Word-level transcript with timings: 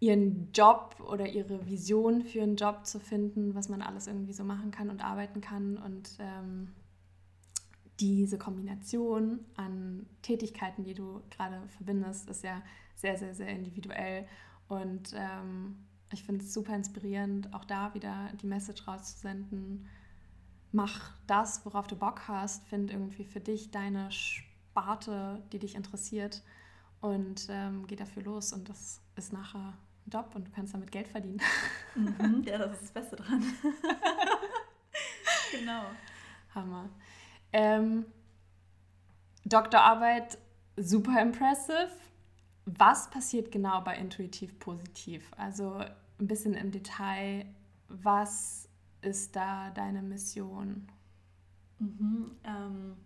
ihren 0.00 0.50
Job 0.52 0.96
oder 1.10 1.26
ihre 1.26 1.66
Vision 1.66 2.22
für 2.22 2.42
einen 2.42 2.56
Job 2.56 2.86
zu 2.86 3.00
finden, 3.00 3.54
was 3.54 3.68
man 3.68 3.82
alles 3.82 4.06
irgendwie 4.06 4.32
so 4.32 4.44
machen 4.44 4.70
kann 4.70 4.90
und 4.90 5.04
arbeiten 5.04 5.40
kann. 5.40 5.76
Und 5.76 6.16
ähm, 6.18 6.72
diese 8.00 8.38
Kombination 8.38 9.40
an 9.56 10.06
Tätigkeiten, 10.22 10.84
die 10.84 10.94
du 10.94 11.22
gerade 11.30 11.60
verbindest, 11.68 12.28
ist 12.28 12.44
ja 12.44 12.62
sehr, 12.94 13.16
sehr, 13.16 13.34
sehr 13.34 13.48
individuell. 13.48 14.26
Und 14.68 15.14
ähm, 15.14 15.76
ich 16.12 16.24
finde 16.24 16.44
es 16.44 16.52
super 16.52 16.74
inspirierend, 16.74 17.52
auch 17.54 17.64
da 17.64 17.94
wieder 17.94 18.30
die 18.40 18.46
Message 18.46 18.86
rauszusenden. 18.86 19.86
Mach 20.74 21.12
das, 21.28 21.64
worauf 21.64 21.86
du 21.86 21.94
Bock 21.94 22.26
hast. 22.26 22.66
Find 22.66 22.90
irgendwie 22.90 23.24
für 23.24 23.38
dich 23.38 23.70
deine 23.70 24.10
Sparte, 24.10 25.40
die 25.52 25.60
dich 25.60 25.76
interessiert. 25.76 26.42
Und 27.00 27.46
ähm, 27.48 27.86
geh 27.86 27.94
dafür 27.94 28.24
los. 28.24 28.52
Und 28.52 28.68
das 28.68 29.00
ist 29.14 29.32
nachher 29.32 29.74
ein 30.04 30.10
Job 30.10 30.32
und 30.34 30.48
du 30.48 30.50
kannst 30.50 30.74
damit 30.74 30.90
Geld 30.90 31.06
verdienen. 31.06 31.40
Mhm, 31.94 32.42
ja, 32.44 32.58
das 32.58 32.72
ist 32.72 32.82
das 32.82 32.90
Beste 32.90 33.14
dran. 33.14 33.40
genau. 35.52 35.84
Hammer. 36.56 36.88
Ähm, 37.52 38.04
Doktorarbeit, 39.44 40.38
super 40.76 41.22
impressive. 41.22 41.92
Was 42.64 43.10
passiert 43.10 43.52
genau 43.52 43.80
bei 43.82 43.96
Intuitiv 43.96 44.58
Positiv? 44.58 45.30
Also 45.36 45.84
ein 46.18 46.26
bisschen 46.26 46.54
im 46.54 46.72
Detail, 46.72 47.46
was 47.86 48.63
ist 49.04 49.36
da 49.36 49.70
deine 49.70 50.02
Mission? 50.02 50.88
Mhm, 51.78 52.32
ähm, 52.44 52.96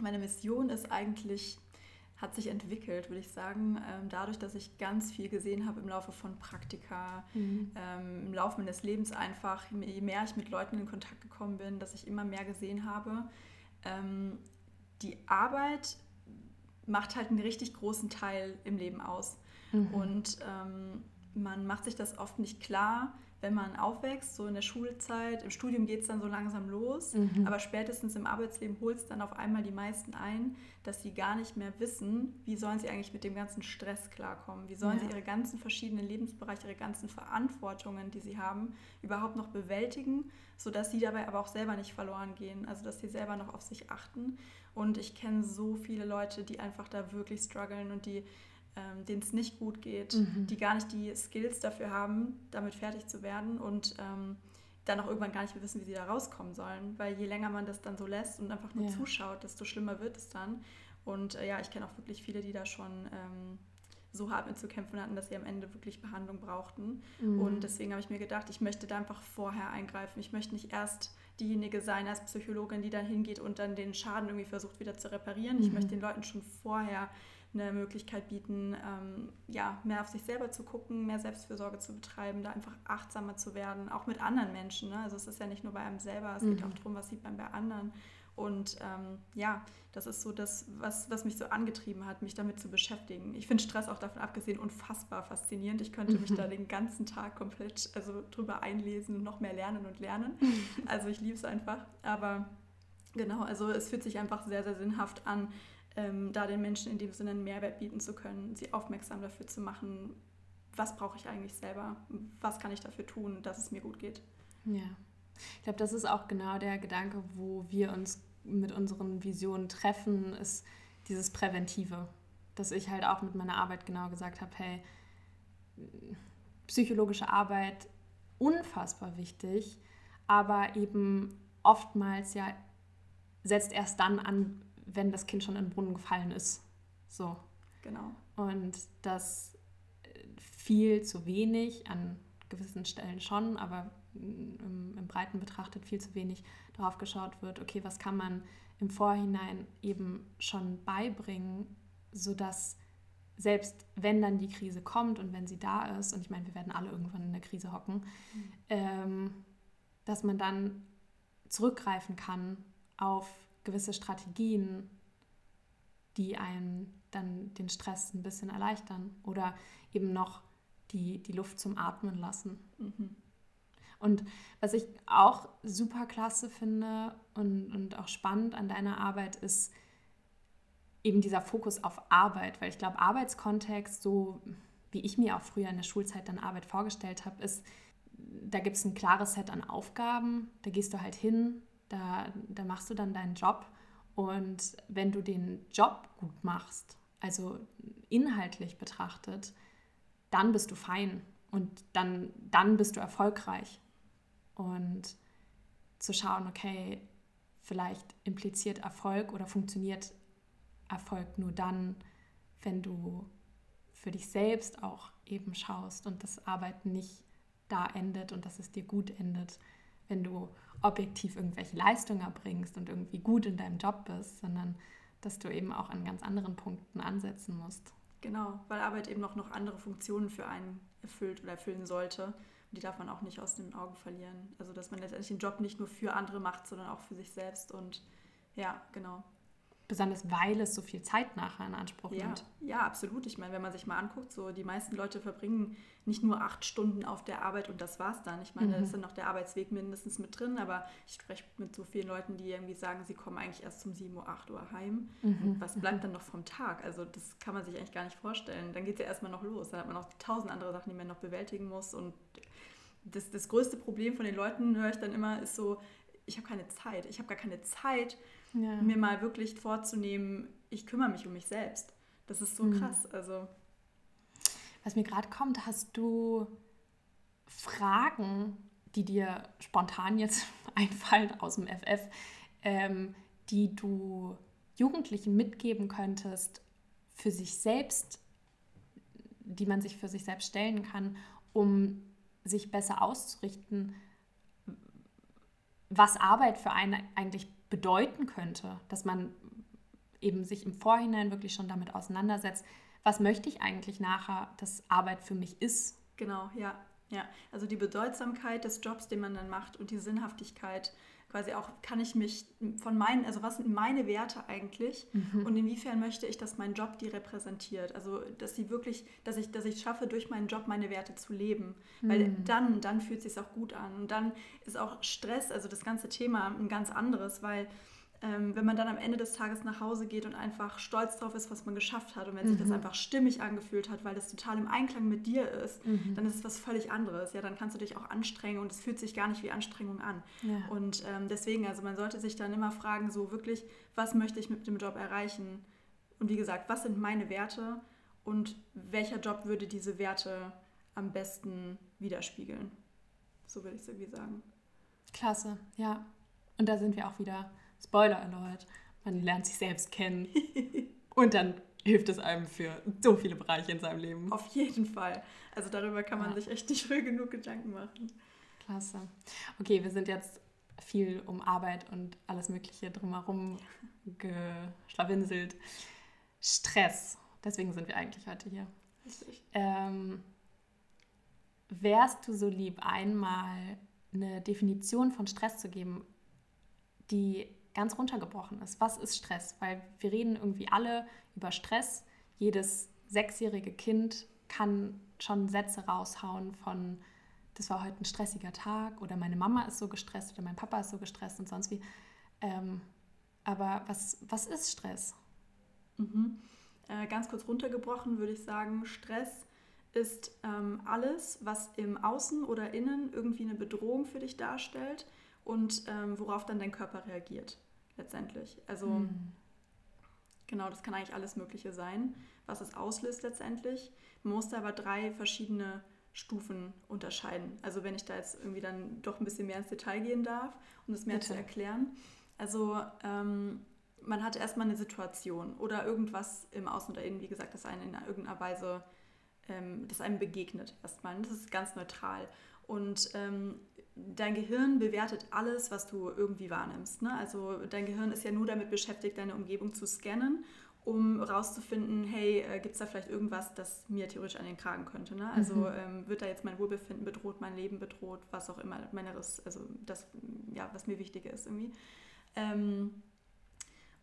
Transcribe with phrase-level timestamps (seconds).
[0.00, 1.58] meine Mission ist eigentlich,
[2.16, 5.88] hat sich entwickelt, würde ich sagen, ähm, dadurch, dass ich ganz viel gesehen habe im
[5.88, 7.72] Laufe von Praktika, mhm.
[7.74, 11.78] ähm, im Laufe meines Lebens einfach, je mehr ich mit Leuten in Kontakt gekommen bin,
[11.78, 13.24] dass ich immer mehr gesehen habe.
[13.84, 14.38] Ähm,
[15.02, 15.96] die Arbeit
[16.86, 19.38] macht halt einen richtig großen Teil im Leben aus.
[19.72, 19.86] Mhm.
[19.94, 20.38] Und
[21.34, 23.12] man macht sich das oft nicht klar,
[23.44, 25.42] wenn man aufwächst, so in der Schulzeit.
[25.42, 27.46] Im Studium geht es dann so langsam los, mhm.
[27.46, 31.36] aber spätestens im Arbeitsleben holt es dann auf einmal die meisten ein, dass sie gar
[31.36, 35.04] nicht mehr wissen, wie sollen sie eigentlich mit dem ganzen Stress klarkommen, wie sollen ja.
[35.04, 40.90] sie ihre ganzen verschiedenen Lebensbereiche, ihre ganzen Verantwortungen, die sie haben, überhaupt noch bewältigen, sodass
[40.90, 43.90] sie dabei aber auch selber nicht verloren gehen, also dass sie selber noch auf sich
[43.90, 44.38] achten.
[44.74, 48.24] Und ich kenne so viele Leute, die einfach da wirklich strugglen und die
[48.76, 50.46] ähm, denen es nicht gut geht, mhm.
[50.46, 54.36] die gar nicht die Skills dafür haben, damit fertig zu werden und ähm,
[54.84, 56.94] dann auch irgendwann gar nicht mehr wissen, wie sie da rauskommen sollen.
[56.98, 58.90] Weil je länger man das dann so lässt und einfach nur ja.
[58.90, 60.64] zuschaut, desto schlimmer wird es dann.
[61.04, 63.58] Und äh, ja, ich kenne auch wirklich viele, die da schon ähm,
[64.12, 67.02] so hart mit zu kämpfen hatten, dass sie am Ende wirklich Behandlung brauchten.
[67.20, 67.40] Mhm.
[67.40, 70.20] Und deswegen habe ich mir gedacht, ich möchte da einfach vorher eingreifen.
[70.20, 74.28] Ich möchte nicht erst diejenige sein als Psychologin, die dann hingeht und dann den Schaden
[74.28, 75.56] irgendwie versucht wieder zu reparieren.
[75.56, 75.62] Mhm.
[75.64, 77.08] Ich möchte den Leuten schon vorher
[77.54, 82.42] eine Möglichkeit bieten, ähm, ja, mehr auf sich selber zu gucken, mehr Selbstfürsorge zu betreiben,
[82.42, 84.90] da einfach achtsamer zu werden, auch mit anderen Menschen.
[84.90, 84.98] Ne?
[84.98, 86.56] Also es ist ja nicht nur bei einem selber, es mhm.
[86.56, 87.92] geht auch darum, was sieht man bei anderen.
[88.36, 92.58] Und ähm, ja, das ist so das, was, was mich so angetrieben hat, mich damit
[92.58, 93.34] zu beschäftigen.
[93.36, 95.80] Ich finde Stress auch davon abgesehen unfassbar faszinierend.
[95.80, 99.86] Ich könnte mich da den ganzen Tag komplett also drüber einlesen und noch mehr lernen
[99.86, 100.32] und lernen.
[100.86, 101.78] Also ich liebe es einfach.
[102.02, 102.48] Aber
[103.12, 105.48] genau, also es fühlt sich einfach sehr, sehr sinnhaft an,
[105.96, 109.46] ähm, da den Menschen in dem Sinne einen Mehrwert bieten zu können, sie aufmerksam dafür
[109.46, 110.14] zu machen,
[110.76, 111.96] was brauche ich eigentlich selber,
[112.40, 114.20] was kann ich dafür tun, dass es mir gut geht.
[114.64, 114.82] Ja,
[115.56, 120.34] ich glaube, das ist auch genau der Gedanke, wo wir uns mit unseren Visionen treffen,
[120.34, 120.64] ist
[121.08, 122.08] dieses Präventive.
[122.54, 124.82] Dass ich halt auch mit meiner Arbeit genau gesagt habe, hey,
[126.66, 127.88] psychologische Arbeit
[128.38, 129.80] unfassbar wichtig,
[130.26, 132.46] aber eben oftmals ja
[133.42, 136.62] setzt erst dann an, wenn das Kind schon in den Brunnen gefallen ist.
[137.08, 137.36] So.
[137.82, 138.14] Genau.
[138.36, 138.72] Und
[139.02, 139.56] das
[140.40, 142.16] viel zu wenig, an
[142.48, 146.42] gewissen Stellen schon, aber im, im Breiten betrachtet viel zu wenig
[146.74, 148.42] darauf geschaut wird, okay, was kann man
[148.80, 151.66] im Vorhinein eben schon beibringen,
[152.12, 152.76] sodass
[153.36, 156.54] selbst wenn dann die Krise kommt und wenn sie da ist, und ich meine, wir
[156.54, 158.52] werden alle irgendwann in der Krise hocken, mhm.
[158.68, 159.44] ähm,
[160.04, 160.86] dass man dann
[161.48, 162.56] zurückgreifen kann
[162.96, 163.28] auf
[163.64, 164.88] gewisse Strategien,
[166.16, 169.54] die einem dann den Stress ein bisschen erleichtern oder
[169.92, 170.42] eben noch
[170.90, 172.58] die, die Luft zum Atmen lassen.
[172.78, 173.16] Mhm.
[173.98, 174.24] Und
[174.60, 179.72] was ich auch super klasse finde und, und auch spannend an deiner Arbeit ist
[181.02, 184.40] eben dieser Fokus auf Arbeit, weil ich glaube, Arbeitskontext, so
[184.90, 187.64] wie ich mir auch früher in der Schulzeit dann Arbeit vorgestellt habe, ist,
[188.16, 192.64] da gibt es ein klares Set an Aufgaben, da gehst du halt hin, da, da
[192.64, 193.66] machst du dann deinen Job
[194.14, 197.58] und wenn du den Job gut machst, also
[198.08, 199.52] inhaltlich betrachtet,
[200.30, 203.80] dann bist du fein und dann, dann bist du erfolgreich.
[204.54, 205.16] Und
[205.98, 207.00] zu schauen, okay,
[207.62, 210.12] vielleicht impliziert Erfolg oder funktioniert
[210.88, 211.96] Erfolg nur dann,
[212.62, 213.28] wenn du
[213.92, 217.22] für dich selbst auch eben schaust und das Arbeiten nicht
[217.68, 219.58] da endet und dass es dir gut endet,
[220.08, 220.48] wenn du
[220.84, 224.76] objektiv irgendwelche Leistungen erbringst und irgendwie gut in deinem Job bist, sondern
[225.22, 227.92] dass du eben auch an ganz anderen Punkten ansetzen musst.
[228.20, 232.26] Genau, weil Arbeit eben auch noch andere Funktionen für einen erfüllt oder erfüllen sollte.
[232.26, 234.54] Und die darf man auch nicht aus den Augen verlieren.
[234.58, 237.30] Also dass man letztendlich den Job nicht nur für andere macht, sondern auch für sich
[237.30, 237.72] selbst.
[237.72, 238.02] Und
[238.54, 239.22] ja, genau.
[239.86, 242.44] Besonders weil es so viel Zeit nachher in Anspruch ja, nimmt.
[242.60, 243.26] Ja, absolut.
[243.26, 245.76] Ich meine, wenn man sich mal anguckt, so die meisten Leute verbringen
[246.06, 248.42] nicht nur acht Stunden auf der Arbeit und das war's dann.
[248.42, 248.72] Ich meine, mhm.
[248.72, 252.08] da ist dann noch der Arbeitsweg mindestens mit drin, aber ich spreche mit so vielen
[252.08, 255.08] Leuten, die irgendwie sagen, sie kommen eigentlich erst um 7 Uhr, 8 Uhr heim.
[255.22, 255.56] Mhm.
[255.58, 256.84] was bleibt dann noch vom Tag?
[256.84, 258.72] Also das kann man sich eigentlich gar nicht vorstellen.
[258.74, 259.70] Dann geht es ja erstmal noch los.
[259.70, 261.94] Dann hat man noch tausend andere Sachen, die man noch bewältigen muss.
[261.94, 262.12] Und
[263.04, 265.80] das, das größte Problem von den Leuten, höre ich dann immer, ist so,
[266.26, 267.06] ich habe keine Zeit.
[267.06, 268.18] Ich habe gar keine Zeit,
[268.54, 268.80] ja.
[268.80, 271.94] mir mal wirklich vorzunehmen, ich kümmere mich um mich selbst.
[272.26, 272.78] Das ist so mhm.
[272.78, 273.06] krass.
[273.06, 273.46] Also.
[274.82, 276.46] Was mir gerade kommt, hast du
[277.46, 278.56] Fragen,
[278.94, 282.00] die dir spontan jetzt einfallen aus dem FF,
[282.62, 283.14] ähm,
[283.50, 284.36] die du
[284.76, 286.62] Jugendlichen mitgeben könntest
[287.14, 288.20] für sich selbst,
[289.40, 291.16] die man sich für sich selbst stellen kann,
[291.52, 292.02] um
[292.44, 293.94] sich besser auszurichten,
[295.90, 299.34] was Arbeit für einen eigentlich bedeuten könnte, dass man
[300.20, 302.64] eben sich im Vorhinein wirklich schon damit auseinandersetzt,
[303.02, 305.98] was möchte ich eigentlich nachher, dass Arbeit für mich ist.
[306.16, 306.78] Genau, ja.
[307.08, 310.92] Ja, also die Bedeutsamkeit des Jobs, den man dann macht und die Sinnhaftigkeit,
[311.34, 312.46] quasi auch, kann ich mich
[312.80, 315.44] von meinen, also was sind meine Werte eigentlich mhm.
[315.44, 317.92] und inwiefern möchte ich, dass mein Job die repräsentiert?
[317.96, 321.32] Also, dass sie wirklich, dass ich, dass ich schaffe, durch meinen Job meine Werte zu
[321.32, 321.74] leben.
[322.02, 322.08] Mhm.
[322.08, 323.96] Weil dann, dann fühlt es sich auch gut an.
[323.96, 324.30] Und dann
[324.64, 327.66] ist auch Stress, also das ganze Thema ein ganz anderes, weil
[328.24, 331.34] ähm, wenn man dann am Ende des Tages nach Hause geht und einfach stolz drauf
[331.34, 332.50] ist, was man geschafft hat und wenn mhm.
[332.50, 332.74] sich das mhm.
[332.74, 336.14] einfach stimmig angefühlt hat, weil das total im Einklang mit dir ist, mhm.
[336.16, 337.34] dann ist es was völlig anderes.
[337.34, 340.00] Ja, dann kannst du dich auch anstrengen und es fühlt sich gar nicht wie Anstrengung
[340.00, 340.22] an.
[340.42, 340.56] Ja.
[340.70, 343.64] Und ähm, deswegen, also man sollte sich dann immer fragen, so wirklich,
[343.94, 345.62] was möchte ich mit dem Job erreichen?
[346.18, 347.80] Und wie gesagt, was sind meine Werte
[348.24, 350.52] und welcher Job würde diese Werte
[350.94, 352.70] am besten widerspiegeln?
[353.46, 354.42] So würde ich es irgendwie sagen.
[355.12, 356.06] Klasse, ja.
[356.56, 357.50] Und da sind wir auch wieder
[357.84, 358.66] Spoiler Alert,
[359.04, 360.28] man lernt sich selbst kennen
[361.14, 364.32] und dann hilft es einem für so viele Bereiche in seinem Leben.
[364.32, 365.22] Auf jeden Fall.
[365.54, 366.36] Also darüber kann man ja.
[366.36, 368.10] sich echt nicht früh genug Gedanken machen.
[368.64, 369.02] Klasse.
[369.60, 370.40] Okay, wir sind jetzt
[370.82, 373.58] viel um Arbeit und alles Mögliche drumherum
[374.18, 375.54] geschlawinselt.
[376.40, 377.18] Stress.
[377.44, 378.66] Deswegen sind wir eigentlich heute hier.
[379.04, 379.42] Richtig.
[379.52, 380.22] Ähm,
[381.68, 383.78] wärst du so lieb, einmal
[384.12, 386.06] eine Definition von Stress zu geben,
[387.10, 388.80] die ganz runtergebrochen ist.
[388.80, 389.56] Was ist Stress?
[389.58, 392.04] Weil wir reden irgendwie alle über Stress.
[392.38, 396.98] Jedes sechsjährige Kind kann schon Sätze raushauen von,
[397.54, 400.80] das war heute ein stressiger Tag oder meine Mama ist so gestresst oder mein Papa
[400.80, 401.80] ist so gestresst und sonst wie.
[402.40, 402.80] Ähm,
[403.44, 405.14] aber was, was ist Stress?
[405.96, 406.38] Mhm.
[406.88, 409.46] Äh, ganz kurz runtergebrochen würde ich sagen, Stress
[409.92, 415.06] ist ähm, alles, was im Außen oder Innen irgendwie eine Bedrohung für dich darstellt
[415.44, 417.58] und ähm, worauf dann dein Körper reagiert
[417.96, 418.60] letztendlich.
[418.66, 419.32] Also mhm.
[420.46, 422.14] genau, das kann eigentlich alles Mögliche sein,
[422.46, 423.92] was es auslöst letztendlich.
[424.22, 425.82] Man muss da aber drei verschiedene
[426.12, 427.58] Stufen unterscheiden.
[427.62, 430.54] Also wenn ich da jetzt irgendwie dann doch ein bisschen mehr ins Detail gehen darf,
[430.86, 431.28] um das mehr Bitte.
[431.28, 431.88] zu erklären.
[432.38, 433.64] Also ähm,
[434.00, 437.82] man hat erstmal eine Situation oder irgendwas im Außen oder Innen, wie gesagt, das einen
[437.82, 438.84] in irgendeiner Weise,
[439.48, 441.20] ähm, das einem begegnet erstmal.
[441.20, 442.28] Das ist ganz neutral.
[442.66, 443.60] Und ähm,
[443.96, 447.02] dein Gehirn bewertet alles, was du irgendwie wahrnimmst.
[447.02, 447.16] Ne?
[447.16, 450.44] Also dein Gehirn ist ja nur damit beschäftigt, deine Umgebung zu scannen,
[450.84, 454.84] um herauszufinden, hey, äh, gibt es da vielleicht irgendwas, das mir theoretisch an den Kragen
[454.84, 455.14] könnte.
[455.14, 455.30] Ne?
[455.32, 455.66] Also mhm.
[455.76, 459.60] ähm, wird da jetzt mein Wohlbefinden bedroht, mein Leben bedroht, was auch immer, meineres, also
[459.86, 460.06] das,
[460.52, 461.72] ja, was mir wichtig ist irgendwie.
[462.36, 463.02] Ähm,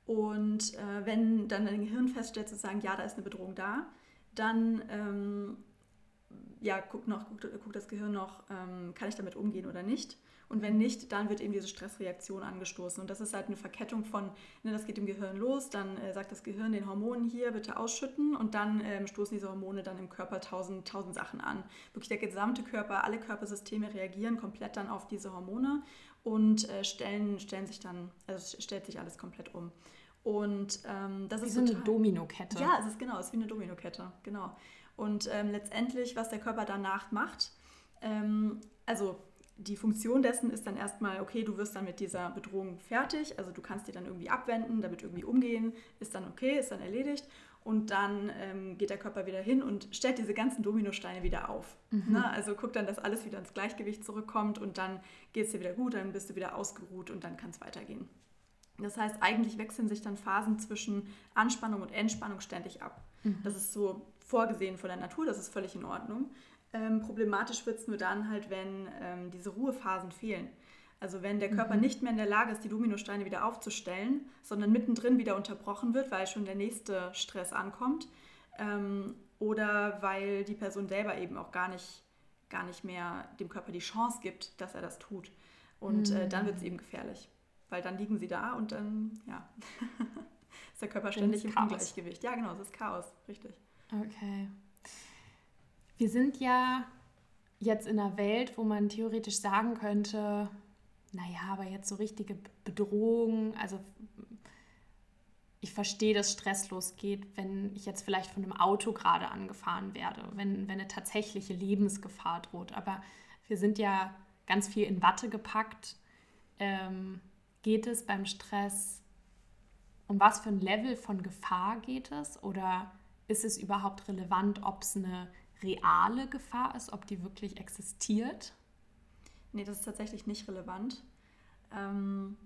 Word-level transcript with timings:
und 0.05 0.73
äh, 0.73 1.05
wenn 1.05 1.47
dann 1.47 1.65
dein 1.65 1.81
Gehirn 1.81 2.07
feststellt, 2.07 2.49
zu 2.49 2.55
sagen, 2.55 2.81
ja, 2.81 2.95
da 2.95 3.03
ist 3.03 3.13
eine 3.13 3.23
Bedrohung 3.23 3.55
da, 3.55 3.85
dann 4.33 4.81
ähm, 4.89 5.57
ja, 6.61 6.79
guckt, 6.79 7.07
noch, 7.07 7.27
guckt, 7.27 7.47
guckt 7.63 7.75
das 7.75 7.87
Gehirn 7.87 8.13
noch, 8.13 8.43
ähm, 8.49 8.93
kann 8.93 9.09
ich 9.09 9.15
damit 9.15 9.35
umgehen 9.35 9.65
oder 9.65 9.83
nicht. 9.83 10.17
Und 10.51 10.61
wenn 10.61 10.77
nicht, 10.77 11.13
dann 11.13 11.29
wird 11.29 11.39
eben 11.39 11.53
diese 11.53 11.69
Stressreaktion 11.69 12.43
angestoßen. 12.43 12.99
Und 12.99 13.09
das 13.09 13.21
ist 13.21 13.33
halt 13.33 13.47
eine 13.47 13.55
Verkettung 13.55 14.03
von, 14.03 14.25
ne, 14.63 14.73
das 14.73 14.85
geht 14.85 14.97
im 14.97 15.05
Gehirn 15.05 15.37
los, 15.37 15.69
dann 15.69 15.97
äh, 15.97 16.11
sagt 16.11 16.29
das 16.29 16.43
Gehirn 16.43 16.73
den 16.73 16.87
Hormonen 16.87 17.23
hier 17.23 17.51
bitte 17.51 17.77
ausschütten 17.77 18.35
und 18.35 18.53
dann 18.53 18.81
ähm, 18.83 19.07
stoßen 19.07 19.33
diese 19.37 19.49
Hormone 19.49 19.81
dann 19.81 19.97
im 19.97 20.09
Körper 20.09 20.41
tausend, 20.41 20.85
tausend 20.85 21.15
Sachen 21.15 21.39
an. 21.39 21.63
Wirklich 21.93 22.09
der 22.09 22.17
gesamte 22.17 22.63
Körper, 22.63 23.05
alle 23.05 23.17
Körpersysteme 23.17 23.93
reagieren 23.93 24.35
komplett 24.35 24.75
dann 24.75 24.89
auf 24.89 25.07
diese 25.07 25.31
Hormone 25.31 25.83
und 26.23 26.69
äh, 26.69 26.83
stellen, 26.83 27.39
stellen 27.39 27.65
sich 27.65 27.79
dann, 27.79 28.11
also 28.27 28.59
stellt 28.59 28.85
sich 28.85 28.99
alles 28.99 29.17
komplett 29.17 29.55
um. 29.55 29.71
Und 30.23 30.81
ähm, 30.85 31.29
das 31.29 31.41
wie 31.41 31.47
ist 31.47 31.53
so 31.53 31.61
eine 31.61 31.75
Dominokette. 31.75 32.59
Ja, 32.59 32.77
es 32.79 32.87
ist 32.87 32.99
genau, 32.99 33.19
es 33.19 33.27
ist 33.27 33.31
wie 33.31 33.37
eine 33.37 33.47
Dominokette, 33.47 34.11
genau. 34.21 34.55
Und 35.01 35.27
ähm, 35.33 35.49
letztendlich, 35.49 36.15
was 36.15 36.29
der 36.29 36.37
Körper 36.37 36.63
danach 36.63 37.11
macht, 37.11 37.53
ähm, 38.03 38.61
also 38.85 39.17
die 39.57 39.75
Funktion 39.75 40.21
dessen 40.21 40.51
ist 40.51 40.67
dann 40.67 40.77
erstmal, 40.77 41.21
okay, 41.21 41.43
du 41.43 41.57
wirst 41.57 41.75
dann 41.75 41.85
mit 41.85 41.99
dieser 41.99 42.29
Bedrohung 42.29 42.77
fertig, 42.77 43.39
also 43.39 43.49
du 43.49 43.63
kannst 43.63 43.87
dir 43.87 43.93
dann 43.93 44.05
irgendwie 44.05 44.29
abwenden, 44.29 44.79
damit 44.79 45.01
irgendwie 45.01 45.23
umgehen, 45.23 45.73
ist 45.99 46.13
dann 46.13 46.27
okay, 46.27 46.59
ist 46.59 46.69
dann 46.69 46.81
erledigt. 46.81 47.27
Und 47.63 47.89
dann 47.89 48.31
ähm, 48.41 48.77
geht 48.77 48.91
der 48.91 48.99
Körper 48.99 49.25
wieder 49.25 49.41
hin 49.41 49.63
und 49.63 49.87
stellt 49.89 50.19
diese 50.19 50.35
ganzen 50.35 50.61
Dominosteine 50.61 51.23
wieder 51.23 51.49
auf. 51.49 51.77
Mhm. 51.89 52.13
Ne? 52.13 52.29
Also 52.29 52.53
guckt 52.53 52.75
dann, 52.75 52.85
dass 52.85 52.99
alles 52.99 53.25
wieder 53.25 53.39
ins 53.39 53.55
Gleichgewicht 53.55 54.05
zurückkommt 54.05 54.59
und 54.59 54.77
dann 54.77 54.99
geht 55.33 55.47
es 55.47 55.51
dir 55.51 55.61
wieder 55.61 55.73
gut, 55.73 55.95
dann 55.95 56.11
bist 56.11 56.29
du 56.29 56.35
wieder 56.35 56.55
ausgeruht 56.55 57.09
und 57.09 57.23
dann 57.23 57.37
kann 57.37 57.49
es 57.49 57.59
weitergehen. 57.59 58.07
Das 58.77 58.97
heißt, 58.97 59.15
eigentlich 59.21 59.57
wechseln 59.57 59.87
sich 59.87 60.01
dann 60.01 60.15
Phasen 60.15 60.59
zwischen 60.59 61.07
Anspannung 61.33 61.81
und 61.81 61.91
Entspannung 61.91 62.39
ständig 62.39 62.83
ab. 62.83 63.03
Mhm. 63.23 63.39
Das 63.43 63.55
ist 63.55 63.73
so 63.73 64.10
vorgesehen 64.31 64.77
von 64.77 64.87
der 64.87 64.97
Natur, 64.97 65.25
das 65.25 65.37
ist 65.37 65.53
völlig 65.53 65.75
in 65.75 65.85
Ordnung. 65.85 66.31
Ähm, 66.73 67.01
problematisch 67.01 67.65
wird 67.65 67.79
es 67.79 67.87
nur 67.87 67.97
dann 67.97 68.29
halt, 68.29 68.49
wenn 68.49 68.87
ähm, 69.01 69.29
diese 69.29 69.49
Ruhephasen 69.49 70.11
fehlen. 70.11 70.47
Also 71.01 71.21
wenn 71.21 71.39
der 71.39 71.49
Körper 71.49 71.75
mhm. 71.75 71.81
nicht 71.81 72.01
mehr 72.01 72.11
in 72.11 72.17
der 72.17 72.27
Lage 72.27 72.51
ist, 72.51 72.63
die 72.63 72.69
Dominosteine 72.69 73.25
wieder 73.25 73.45
aufzustellen, 73.45 74.29
sondern 74.41 74.71
mittendrin 74.71 75.17
wieder 75.17 75.35
unterbrochen 75.35 75.93
wird, 75.93 76.11
weil 76.11 76.27
schon 76.27 76.45
der 76.45 76.55
nächste 76.55 77.13
Stress 77.13 77.51
ankommt. 77.51 78.07
Ähm, 78.57 79.15
oder 79.39 80.01
weil 80.01 80.43
die 80.45 80.53
Person 80.53 80.87
selber 80.87 81.17
eben 81.17 81.37
auch 81.37 81.51
gar 81.51 81.67
nicht, 81.67 82.03
gar 82.49 82.63
nicht 82.63 82.83
mehr 82.83 83.27
dem 83.39 83.49
Körper 83.49 83.71
die 83.71 83.79
Chance 83.79 84.19
gibt, 84.21 84.61
dass 84.61 84.75
er 84.75 84.81
das 84.81 84.99
tut. 84.99 85.31
Und 85.79 86.09
mhm. 86.09 86.15
äh, 86.15 86.29
dann 86.29 86.45
wird 86.45 86.57
es 86.57 86.63
eben 86.63 86.77
gefährlich. 86.77 87.27
Weil 87.69 87.81
dann 87.81 87.97
liegen 87.97 88.17
sie 88.17 88.27
da 88.27 88.53
und 88.53 88.71
dann, 88.71 89.19
ja, 89.27 89.49
ist 90.73 90.81
der 90.81 90.89
Körper 90.89 91.11
ständig 91.11 91.43
im 91.43 91.57
Ungleichgewicht. 91.57 92.23
Ja, 92.23 92.35
genau, 92.35 92.53
es 92.53 92.59
ist 92.59 92.73
Chaos, 92.73 93.05
richtig. 93.27 93.55
Okay. 93.91 94.47
Wir 95.97 96.09
sind 96.09 96.39
ja 96.39 96.85
jetzt 97.59 97.87
in 97.87 97.99
einer 97.99 98.17
Welt, 98.17 98.57
wo 98.57 98.63
man 98.63 98.89
theoretisch 98.89 99.39
sagen 99.39 99.75
könnte, 99.75 100.49
naja, 101.11 101.39
aber 101.51 101.65
jetzt 101.65 101.89
so 101.89 101.95
richtige 101.95 102.37
Bedrohung, 102.63 103.55
also 103.57 103.79
ich 105.59 105.73
verstehe, 105.73 106.15
dass 106.15 106.31
Stress 106.31 106.69
losgeht, 106.71 107.27
wenn 107.35 107.75
ich 107.75 107.85
jetzt 107.85 108.03
vielleicht 108.03 108.31
von 108.31 108.43
einem 108.43 108.53
Auto 108.53 108.93
gerade 108.93 109.27
angefahren 109.27 109.93
werde, 109.93 110.27
wenn, 110.33 110.67
wenn 110.67 110.79
eine 110.79 110.87
tatsächliche 110.87 111.53
Lebensgefahr 111.53 112.41
droht. 112.41 112.73
Aber 112.73 113.03
wir 113.47 113.57
sind 113.57 113.77
ja 113.77 114.15
ganz 114.47 114.67
viel 114.67 114.85
in 114.85 115.03
Watte 115.03 115.29
gepackt. 115.29 115.97
Ähm, 116.57 117.21
geht 117.61 117.85
es 117.85 118.05
beim 118.05 118.25
Stress, 118.25 119.03
um 120.07 120.19
was 120.19 120.39
für 120.39 120.49
ein 120.49 120.61
Level 120.61 120.95
von 120.95 121.21
Gefahr 121.21 121.79
geht 121.81 122.11
es? 122.11 122.41
Oder 122.41 122.91
ist 123.31 123.45
es 123.45 123.57
überhaupt 123.57 124.07
relevant, 124.07 124.61
ob 124.63 124.83
es 124.83 124.95
eine 124.95 125.27
reale 125.63 126.27
Gefahr 126.27 126.75
ist, 126.75 126.91
ob 126.91 127.07
die 127.07 127.23
wirklich 127.23 127.59
existiert? 127.59 128.53
Nee, 129.53 129.63
das 129.63 129.79
ist 129.79 129.85
tatsächlich 129.85 130.27
nicht 130.27 130.47
relevant. 130.47 131.03
Ähm, 131.73 132.37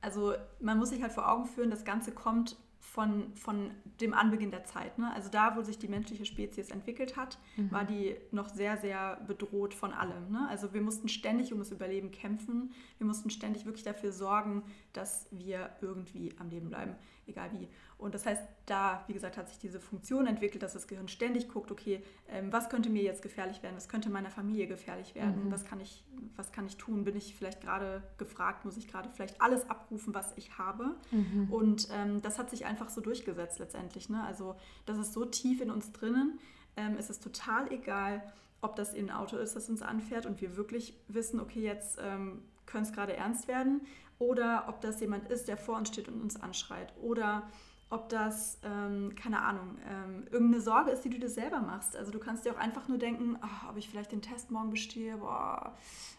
also 0.00 0.34
man 0.60 0.78
muss 0.78 0.90
sich 0.90 1.02
halt 1.02 1.12
vor 1.12 1.30
Augen 1.30 1.46
führen, 1.46 1.70
das 1.70 1.84
Ganze 1.84 2.12
kommt 2.12 2.56
von, 2.80 3.34
von 3.34 3.72
dem 4.00 4.14
Anbeginn 4.14 4.50
der 4.50 4.64
Zeit. 4.64 4.98
Ne? 4.98 5.12
Also 5.12 5.28
da, 5.28 5.56
wo 5.56 5.62
sich 5.62 5.78
die 5.78 5.88
menschliche 5.88 6.24
Spezies 6.24 6.70
entwickelt 6.70 7.16
hat, 7.16 7.38
mhm. 7.56 7.72
war 7.72 7.84
die 7.84 8.16
noch 8.30 8.48
sehr, 8.48 8.76
sehr 8.76 9.20
bedroht 9.26 9.74
von 9.74 9.92
allem. 9.92 10.30
Ne? 10.30 10.46
Also 10.48 10.72
wir 10.72 10.80
mussten 10.80 11.08
ständig 11.08 11.52
um 11.52 11.58
das 11.58 11.72
Überleben 11.72 12.10
kämpfen. 12.10 12.72
Wir 12.98 13.06
mussten 13.06 13.28
ständig 13.28 13.66
wirklich 13.66 13.84
dafür 13.84 14.12
sorgen, 14.12 14.62
dass 14.96 15.26
wir 15.30 15.70
irgendwie 15.80 16.32
am 16.38 16.48
Leben 16.48 16.68
bleiben, 16.68 16.94
egal 17.26 17.50
wie. 17.52 17.68
Und 17.98 18.14
das 18.14 18.26
heißt, 18.26 18.42
da, 18.66 19.04
wie 19.06 19.14
gesagt, 19.14 19.36
hat 19.36 19.48
sich 19.48 19.58
diese 19.58 19.80
Funktion 19.80 20.26
entwickelt, 20.26 20.62
dass 20.62 20.74
das 20.74 20.86
Gehirn 20.86 21.08
ständig 21.08 21.48
guckt, 21.48 21.70
okay, 21.70 22.02
ähm, 22.28 22.52
was 22.52 22.68
könnte 22.68 22.90
mir 22.90 23.02
jetzt 23.02 23.22
gefährlich 23.22 23.62
werden, 23.62 23.76
was 23.76 23.88
könnte 23.88 24.10
meiner 24.10 24.30
Familie 24.30 24.66
gefährlich 24.66 25.14
werden, 25.14 25.46
mhm. 25.46 25.52
was, 25.52 25.64
kann 25.64 25.80
ich, 25.80 26.04
was 26.36 26.52
kann 26.52 26.66
ich 26.66 26.76
tun, 26.76 27.04
bin 27.04 27.16
ich 27.16 27.34
vielleicht 27.34 27.60
gerade 27.60 28.02
gefragt, 28.18 28.64
muss 28.64 28.76
ich 28.76 28.88
gerade 28.88 29.08
vielleicht 29.10 29.40
alles 29.40 29.68
abrufen, 29.70 30.14
was 30.14 30.32
ich 30.36 30.58
habe. 30.58 30.96
Mhm. 31.10 31.48
Und 31.50 31.88
ähm, 31.92 32.22
das 32.22 32.38
hat 32.38 32.50
sich 32.50 32.66
einfach 32.66 32.90
so 32.90 33.00
durchgesetzt 33.00 33.58
letztendlich. 33.58 34.08
Ne? 34.08 34.22
Also 34.24 34.56
das 34.84 34.98
ist 34.98 35.12
so 35.12 35.24
tief 35.24 35.60
in 35.60 35.70
uns 35.70 35.92
drinnen, 35.92 36.38
ähm, 36.76 36.96
es 36.98 37.08
ist 37.10 37.22
total 37.22 37.72
egal, 37.72 38.22
ob 38.60 38.76
das 38.76 38.94
ein 38.94 39.10
Auto 39.10 39.36
ist, 39.36 39.56
das 39.56 39.68
uns 39.68 39.82
anfährt 39.82 40.26
und 40.26 40.40
wir 40.40 40.56
wirklich 40.56 40.94
wissen, 41.08 41.40
okay, 41.40 41.62
jetzt 41.62 41.98
ähm, 42.02 42.42
könnte 42.66 42.90
es 42.90 42.94
gerade 42.94 43.16
ernst 43.16 43.48
werden, 43.48 43.80
oder 44.18 44.64
ob 44.68 44.80
das 44.80 45.00
jemand 45.00 45.28
ist, 45.28 45.48
der 45.48 45.56
vor 45.56 45.76
uns 45.76 45.88
steht 45.88 46.08
und 46.08 46.20
uns 46.20 46.40
anschreit, 46.40 46.92
oder 47.00 47.44
ob 47.88 48.08
das, 48.08 48.58
ähm, 48.64 49.14
keine 49.14 49.42
Ahnung, 49.42 49.78
ähm, 49.88 50.24
irgendeine 50.32 50.60
Sorge 50.60 50.90
ist, 50.90 51.02
die 51.04 51.10
du 51.10 51.20
dir 51.20 51.28
selber 51.28 51.60
machst. 51.60 51.96
Also 51.96 52.10
du 52.10 52.18
kannst 52.18 52.44
dir 52.44 52.52
auch 52.52 52.58
einfach 52.58 52.88
nur 52.88 52.98
denken, 52.98 53.38
oh, 53.40 53.70
ob 53.70 53.76
ich 53.76 53.88
vielleicht 53.88 54.10
den 54.10 54.22
Test 54.22 54.50
morgen 54.50 54.70
bestehe, 54.70 55.18
boah, 55.18 55.72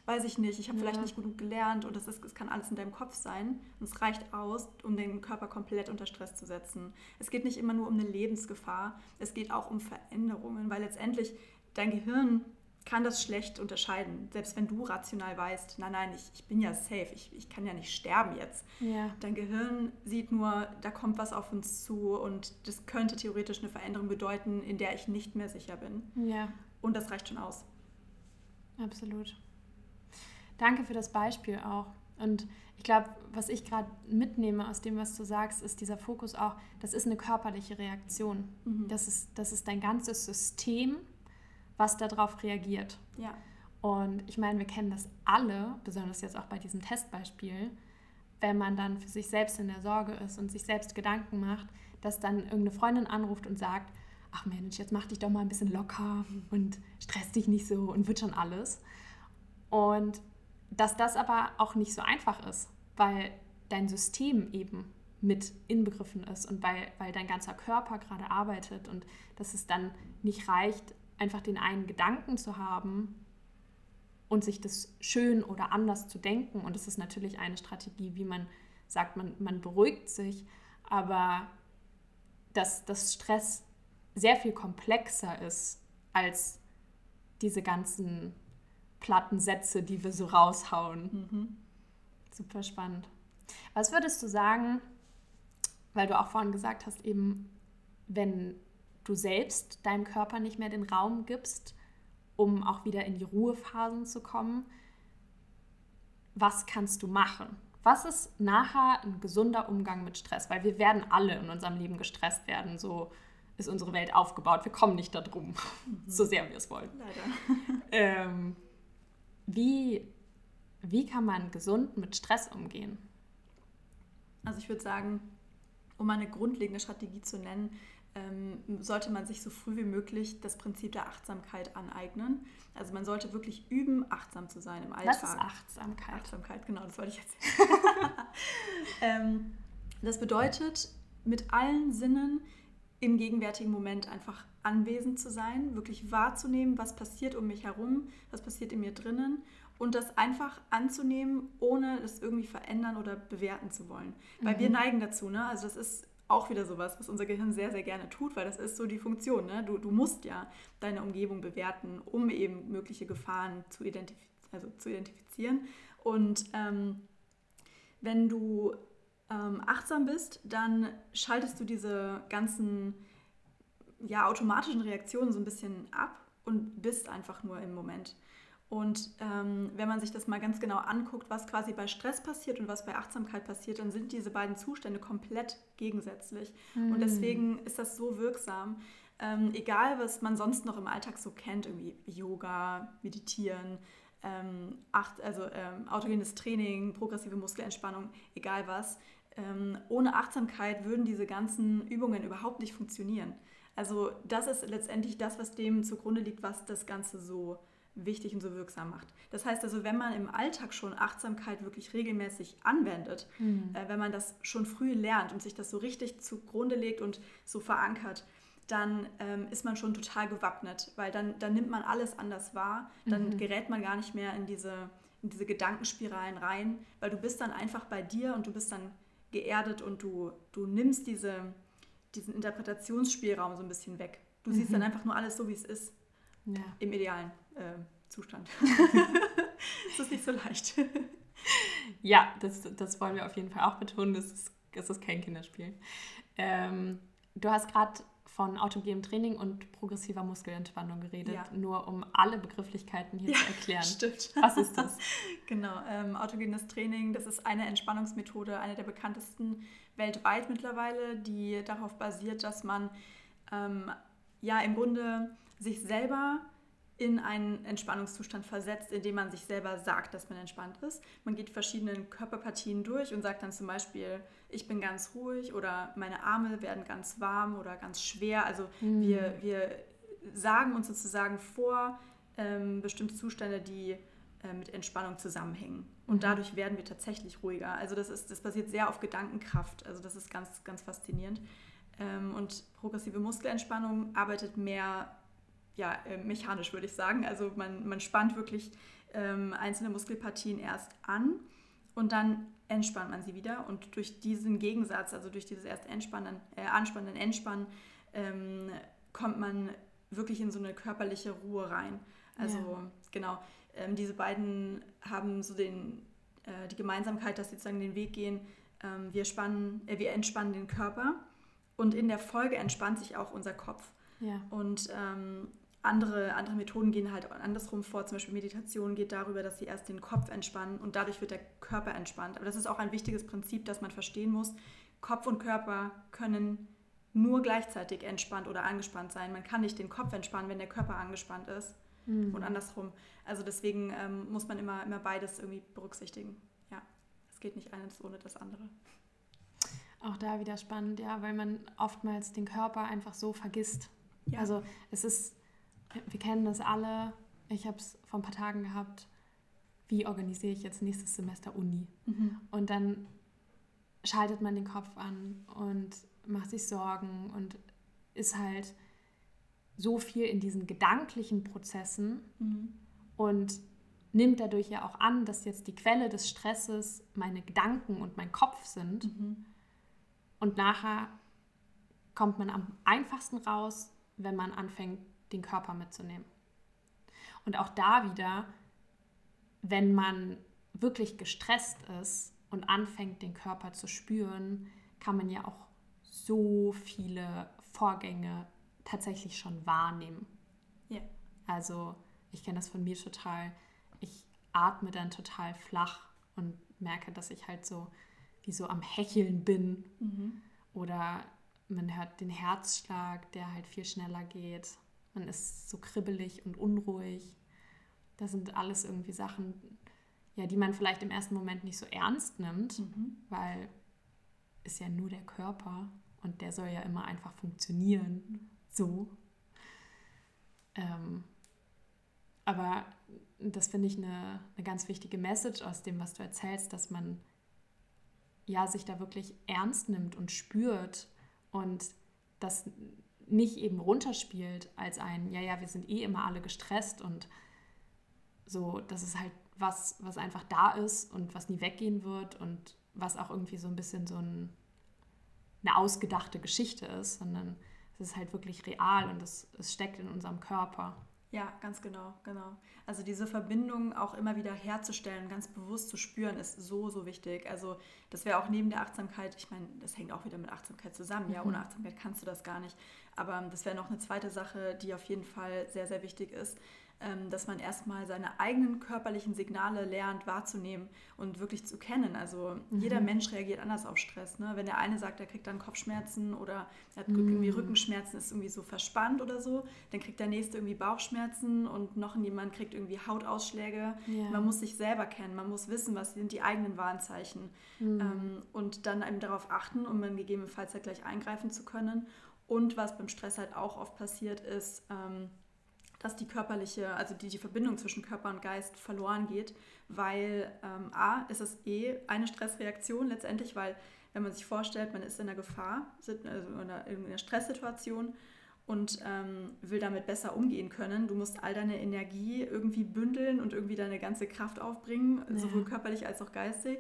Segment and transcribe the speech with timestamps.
[0.06, 0.86] weiß ich nicht, ich habe ja.
[0.86, 3.60] vielleicht nicht genug gelernt und das, ist, das kann alles in deinem Kopf sein.
[3.81, 6.94] Und es reicht aus, um den Körper komplett unter Stress zu setzen.
[7.20, 11.33] Es geht nicht immer nur um eine Lebensgefahr, es geht auch um Veränderungen, weil letztendlich
[11.74, 12.46] dein Gehirn
[12.87, 14.29] kann das schlecht unterscheiden.
[14.31, 17.65] Selbst wenn du rational weißt, nein, nein, ich, ich bin ja safe, ich, ich kann
[17.65, 18.65] ja nicht sterben jetzt.
[18.79, 19.11] Ja.
[19.19, 23.69] Dein Gehirn sieht nur, da kommt was auf uns zu und das könnte theoretisch eine
[23.69, 26.03] Veränderung bedeuten, in der ich nicht mehr sicher bin.
[26.15, 26.47] Ja.
[26.81, 27.65] Und das reicht schon aus.
[28.81, 29.35] Absolut.
[30.57, 31.87] Danke für das Beispiel auch.
[32.19, 32.47] Und
[32.77, 36.55] ich glaube, was ich gerade mitnehme aus dem, was du sagst, ist dieser Fokus auch,
[36.79, 38.47] das ist eine körperliche Reaktion.
[38.63, 38.87] Mhm.
[38.87, 40.95] Das, ist, das ist dein ganzes System,
[41.77, 42.98] was darauf reagiert.
[43.18, 43.33] Ja.
[43.81, 47.72] Und ich meine, wir kennen das alle, besonders jetzt auch bei diesem Testbeispiel,
[48.42, 51.68] wenn man dann für sich selbst in der Sorge ist und sich selbst Gedanken macht,
[52.01, 53.92] dass dann irgendeine Freundin anruft und sagt,
[54.31, 57.92] ach Mensch, jetzt mach dich doch mal ein bisschen locker und stress dich nicht so
[57.92, 58.81] und wird schon alles.
[59.70, 60.22] Und
[60.70, 63.31] dass das aber auch nicht so einfach ist, weil
[63.70, 69.05] dein System eben mit inbegriffen ist und weil, weil dein ganzer Körper gerade arbeitet und
[69.35, 73.25] dass es dann nicht reicht, einfach den einen Gedanken zu haben
[74.30, 76.62] und sich das schön oder anders zu denken.
[76.62, 78.48] Und das ist natürlich eine Strategie, wie man
[78.88, 80.46] sagt, man, man beruhigt sich,
[80.84, 81.48] aber
[82.53, 83.64] dass das Stress
[84.16, 85.82] sehr viel komplexer ist
[86.14, 86.60] als
[87.42, 88.34] diese ganzen
[89.00, 91.27] platten Sätze, die wir so raushauen.
[91.32, 91.58] Mhm.
[92.32, 93.08] Super spannend.
[93.74, 94.82] Was würdest du sagen,
[95.94, 97.50] weil du auch vorhin gesagt hast, eben
[98.08, 98.56] wenn
[99.07, 101.75] du selbst deinem Körper nicht mehr den Raum gibst,
[102.35, 104.65] um auch wieder in die Ruhephasen zu kommen,
[106.35, 107.57] was kannst du machen?
[107.83, 110.50] Was ist nachher ein gesunder Umgang mit Stress?
[110.50, 112.77] Weil wir werden alle in unserem Leben gestresst werden.
[112.77, 113.11] So
[113.57, 114.65] ist unsere Welt aufgebaut.
[114.65, 116.03] Wir kommen nicht darum, mhm.
[116.05, 116.89] so sehr wir es wollen.
[116.98, 117.81] Leider.
[117.91, 118.55] ähm,
[119.48, 120.05] wie,
[120.81, 122.98] wie kann man gesund mit Stress umgehen?
[124.43, 125.22] Also ich würde sagen,
[125.98, 127.72] um eine grundlegende Strategie zu nennen,
[128.80, 132.46] sollte man sich so früh wie möglich das Prinzip der Achtsamkeit aneignen.
[132.75, 135.16] Also man sollte wirklich üben, achtsam zu sein im Alltag.
[135.22, 136.16] Was ist Achtsamkeit?
[136.16, 137.36] Achtsamkeit, genau, das wollte ich jetzt.
[139.01, 139.53] ähm,
[140.01, 140.90] das bedeutet,
[141.25, 142.42] mit allen Sinnen
[143.00, 148.42] im gegenwärtigen Moment einfach anwesend zu sein, wirklich wahrzunehmen, was passiert um mich herum, was
[148.42, 149.44] passiert in mir drinnen
[149.77, 154.14] und das einfach anzunehmen, ohne es irgendwie verändern oder bewerten zu wollen.
[154.42, 154.60] Weil mhm.
[154.60, 155.46] wir neigen dazu, ne?
[155.46, 158.57] Also das ist auch wieder sowas, was unser Gehirn sehr, sehr gerne tut, weil das
[158.57, 159.46] ist so die Funktion.
[159.46, 159.63] Ne?
[159.63, 160.48] Du, du musst ja
[160.79, 164.18] deine Umgebung bewerten, um eben mögliche Gefahren zu, identif
[164.51, 165.61] also zu identifizieren.
[166.03, 167.01] Und ähm,
[168.01, 168.75] wenn du
[169.29, 172.94] ähm, achtsam bist, dann schaltest du diese ganzen
[174.00, 178.16] ja, automatischen Reaktionen so ein bisschen ab und bist einfach nur im Moment.
[178.70, 182.60] Und ähm, wenn man sich das mal ganz genau anguckt, was quasi bei Stress passiert
[182.60, 186.51] und was bei Achtsamkeit passiert, dann sind diese beiden Zustände komplett gegensätzlich.
[186.75, 186.92] Mhm.
[186.92, 188.82] Und deswegen ist das so wirksam.
[189.20, 193.77] Ähm, egal, was man sonst noch im Alltag so kennt, irgendwie Yoga, Meditieren,
[194.22, 199.00] ähm, acht, also ähm, autogenes Training, progressive Muskelentspannung, egal was.
[199.38, 203.34] Ähm, ohne Achtsamkeit würden diese ganzen Übungen überhaupt nicht funktionieren.
[203.75, 207.60] Also das ist letztendlich das, was dem zugrunde liegt, was das Ganze so
[208.05, 209.07] wichtig und so wirksam macht.
[209.31, 213.72] Das heißt also, wenn man im Alltag schon Achtsamkeit wirklich regelmäßig anwendet, mhm.
[213.74, 217.20] äh, wenn man das schon früh lernt und sich das so richtig zugrunde legt und
[217.44, 218.25] so verankert,
[218.68, 222.92] dann ähm, ist man schon total gewappnet, weil dann, dann nimmt man alles anders wahr,
[223.05, 223.38] dann mhm.
[223.38, 224.90] gerät man gar nicht mehr in diese,
[225.22, 228.92] in diese Gedankenspiralen rein, weil du bist dann einfach bei dir und du bist dann
[229.31, 231.53] geerdet und du, du nimmst diese,
[232.16, 234.20] diesen Interpretationsspielraum so ein bisschen weg.
[234.44, 234.55] Du mhm.
[234.55, 234.88] siehst dann mhm.
[234.88, 235.94] einfach nur alles so, wie es ist.
[236.46, 236.64] Ja.
[236.79, 237.75] Im idealen äh,
[238.09, 238.50] Zustand.
[239.93, 240.75] Es ist nicht so leicht.
[242.01, 244.13] ja, das, das wollen wir auf jeden Fall auch betonen.
[244.13, 245.74] Das ist, das ist kein Kinderspiel.
[246.37, 247.00] Ähm,
[247.35, 247.93] du hast gerade
[248.25, 251.46] von autogenem Training und progressiver Muskelentspannung geredet, ja.
[251.51, 253.83] nur um alle Begrifflichkeiten hier ja, zu erklären.
[253.83, 254.31] Stimmt.
[254.39, 254.98] Was ist das?
[255.48, 259.65] genau, ähm, autogenes Training, das ist eine Entspannungsmethode, eine der bekanntesten
[259.96, 262.91] weltweit mittlerweile, die darauf basiert, dass man
[263.51, 263.91] ähm,
[264.41, 266.41] ja im Grunde sich selber
[266.98, 271.01] in einen Entspannungszustand versetzt, indem man sich selber sagt, dass man entspannt ist.
[271.25, 275.94] Man geht verschiedenen Körperpartien durch und sagt dann zum Beispiel, ich bin ganz ruhig oder
[275.96, 278.46] meine Arme werden ganz warm oder ganz schwer.
[278.46, 279.01] Also mhm.
[279.01, 279.75] wir, wir
[280.33, 282.00] sagen uns sozusagen vor
[282.38, 285.88] ähm, bestimmte Zustände, die äh, mit Entspannung zusammenhängen.
[286.07, 286.22] Und mhm.
[286.22, 287.74] dadurch werden wir tatsächlich ruhiger.
[287.74, 289.86] Also das, ist, das basiert sehr auf Gedankenkraft.
[289.86, 291.42] Also das ist ganz, ganz faszinierend.
[292.00, 295.17] Ähm, und progressive Muskelentspannung arbeitet mehr
[295.77, 297.25] ja, äh, mechanisch, würde ich sagen.
[297.25, 298.72] Also man, man spannt wirklich
[299.13, 301.40] ähm, einzelne Muskelpartien erst an
[301.96, 303.66] und dann entspannt man sie wieder.
[303.68, 307.68] Und durch diesen Gegensatz, also durch dieses erst Entspannen, äh, Anspannen, Entspannen,
[308.13, 308.72] ähm,
[309.13, 309.70] kommt man
[310.09, 312.00] wirklich in so eine körperliche Ruhe rein.
[312.37, 312.92] Also ja.
[313.11, 313.40] genau,
[313.75, 316.05] ähm, diese beiden haben so den,
[316.44, 318.42] äh, die Gemeinsamkeit, dass sie sozusagen den Weg gehen,
[318.83, 321.16] ähm, wir, spannen, äh, wir entspannen den Körper
[321.75, 323.90] und in der Folge entspannt sich auch unser Kopf.
[324.20, 324.42] Ja.
[324.50, 325.48] Und ähm,
[325.81, 328.05] andere, andere Methoden gehen halt andersrum vor.
[328.05, 331.40] Zum Beispiel Meditation geht darüber, dass sie erst den Kopf entspannen und dadurch wird der
[331.59, 332.37] Körper entspannt.
[332.37, 334.53] Aber das ist auch ein wichtiges Prinzip, das man verstehen muss.
[335.01, 336.68] Kopf und Körper können
[337.13, 339.31] nur gleichzeitig entspannt oder angespannt sein.
[339.31, 341.74] Man kann nicht den Kopf entspannen, wenn der Körper angespannt ist
[342.05, 342.33] mhm.
[342.35, 342.92] und andersrum.
[343.25, 346.35] Also deswegen ähm, muss man immer, immer beides irgendwie berücksichtigen.
[346.70, 346.81] Ja,
[347.29, 348.70] es geht nicht eines ohne das andere.
[350.00, 353.90] Auch da wieder spannend, ja, weil man oftmals den Körper einfach so vergisst.
[354.27, 354.40] Ja.
[354.40, 355.36] Also es ist
[356.07, 357.14] wir kennen das alle.
[357.50, 359.07] Ich habe es vor ein paar Tagen gehabt.
[359.88, 361.88] Wie organisiere ich jetzt nächstes Semester Uni?
[362.05, 362.42] Mhm.
[362.51, 363.07] Und dann
[364.03, 365.90] schaltet man den Kopf an und
[366.25, 367.57] macht sich Sorgen und
[368.14, 368.74] ist halt
[369.77, 372.74] so viel in diesen gedanklichen Prozessen mhm.
[373.16, 373.60] und
[374.12, 378.31] nimmt dadurch ja auch an, dass jetzt die Quelle des Stresses meine Gedanken und mein
[378.31, 379.05] Kopf sind.
[379.05, 379.46] Mhm.
[380.40, 381.07] Und nachher
[382.16, 385.00] kommt man am einfachsten raus, wenn man anfängt,
[385.31, 386.25] den Körper mitzunehmen.
[387.46, 388.46] Und auch da wieder,
[389.61, 390.37] wenn man
[390.74, 394.68] wirklich gestresst ist und anfängt, den Körper zu spüren,
[395.00, 395.68] kann man ja auch
[396.01, 398.48] so viele Vorgänge
[398.83, 400.25] tatsächlich schon wahrnehmen.
[400.90, 401.01] Ja.
[401.46, 401.96] Also
[402.31, 403.51] ich kenne das von mir total.
[404.00, 406.01] Ich atme dann total flach
[406.35, 407.87] und merke, dass ich halt so
[408.44, 409.83] wie so am Hecheln bin.
[410.00, 410.42] Mhm.
[410.74, 411.24] Oder
[411.70, 414.77] man hört den Herzschlag, der halt viel schneller geht.
[415.18, 417.36] Man ist so kribbelig und unruhig.
[418.18, 419.53] Das sind alles irgendwie Sachen,
[420.36, 423.18] ja, die man vielleicht im ersten Moment nicht so ernst nimmt, mhm.
[423.30, 423.70] weil
[424.64, 425.90] ist ja nur der Körper
[426.22, 428.50] und der soll ja immer einfach funktionieren.
[428.70, 429.08] So.
[430.75, 431.24] Ähm,
[432.46, 432.86] aber
[433.40, 437.20] das finde ich eine, eine ganz wichtige Message aus dem, was du erzählst, dass man
[438.46, 441.08] ja sich da wirklich ernst nimmt und spürt
[441.51, 441.86] und
[442.40, 442.70] das
[443.27, 447.27] nicht eben runterspielt als ein, ja, ja, wir sind eh immer alle gestresst und
[448.46, 452.77] so, das ist halt was, was einfach da ist und was nie weggehen wird und
[452.94, 454.53] was auch irgendwie so ein bisschen so ein,
[455.63, 457.57] eine ausgedachte Geschichte ist, sondern
[458.00, 461.06] es ist halt wirklich real und es, es steckt in unserem Körper.
[461.31, 462.55] Ja, ganz genau, genau.
[462.85, 467.50] Also diese Verbindung auch immer wieder herzustellen, ganz bewusst zu spüren, ist so, so wichtig.
[467.50, 467.77] Also
[468.09, 471.33] das wäre auch neben der Achtsamkeit, ich meine, das hängt auch wieder mit Achtsamkeit zusammen.
[471.33, 471.63] Ja, ohne mhm.
[471.63, 472.77] Achtsamkeit kannst du das gar nicht.
[473.18, 476.57] Aber das wäre noch eine zweite Sache, die auf jeden Fall sehr, sehr wichtig ist,
[476.57, 476.63] ähm,
[477.29, 482.16] dass man erstmal seine eigenen körperlichen Signale lernt wahrzunehmen und wirklich zu kennen.
[482.16, 482.79] Also mhm.
[482.79, 484.40] jeder Mensch reagiert anders auf Stress.
[484.40, 484.51] Ne?
[484.55, 487.29] Wenn der eine sagt, er kriegt dann Kopfschmerzen oder er hat mhm.
[487.29, 491.98] irgendwie Rückenschmerzen, ist irgendwie so verspannt oder so, dann kriegt der nächste irgendwie Bauchschmerzen und
[491.98, 493.94] noch jemand kriegt irgendwie Hautausschläge.
[494.07, 494.29] Ja.
[494.31, 498.01] Man muss sich selber kennen, man muss wissen, was sind die eigenen Warnzeichen mhm.
[498.01, 502.07] ähm, und dann eben darauf achten, um dann gegebenenfalls halt gleich eingreifen zu können.
[502.48, 505.29] Und was beim Stress halt auch oft passiert ist, ähm,
[506.00, 509.55] dass die körperliche, also die, die Verbindung zwischen Körper und Geist verloren geht,
[509.90, 513.75] weil ähm, A, ist es eh eine Stressreaktion letztendlich, weil
[514.14, 518.14] wenn man sich vorstellt, man ist in einer Gefahr, also in einer, in einer Stresssituation
[518.66, 521.07] und ähm, will damit besser umgehen können.
[521.07, 525.38] Du musst all deine Energie irgendwie bündeln und irgendwie deine ganze Kraft aufbringen, ja.
[525.38, 526.79] sowohl körperlich als auch geistig.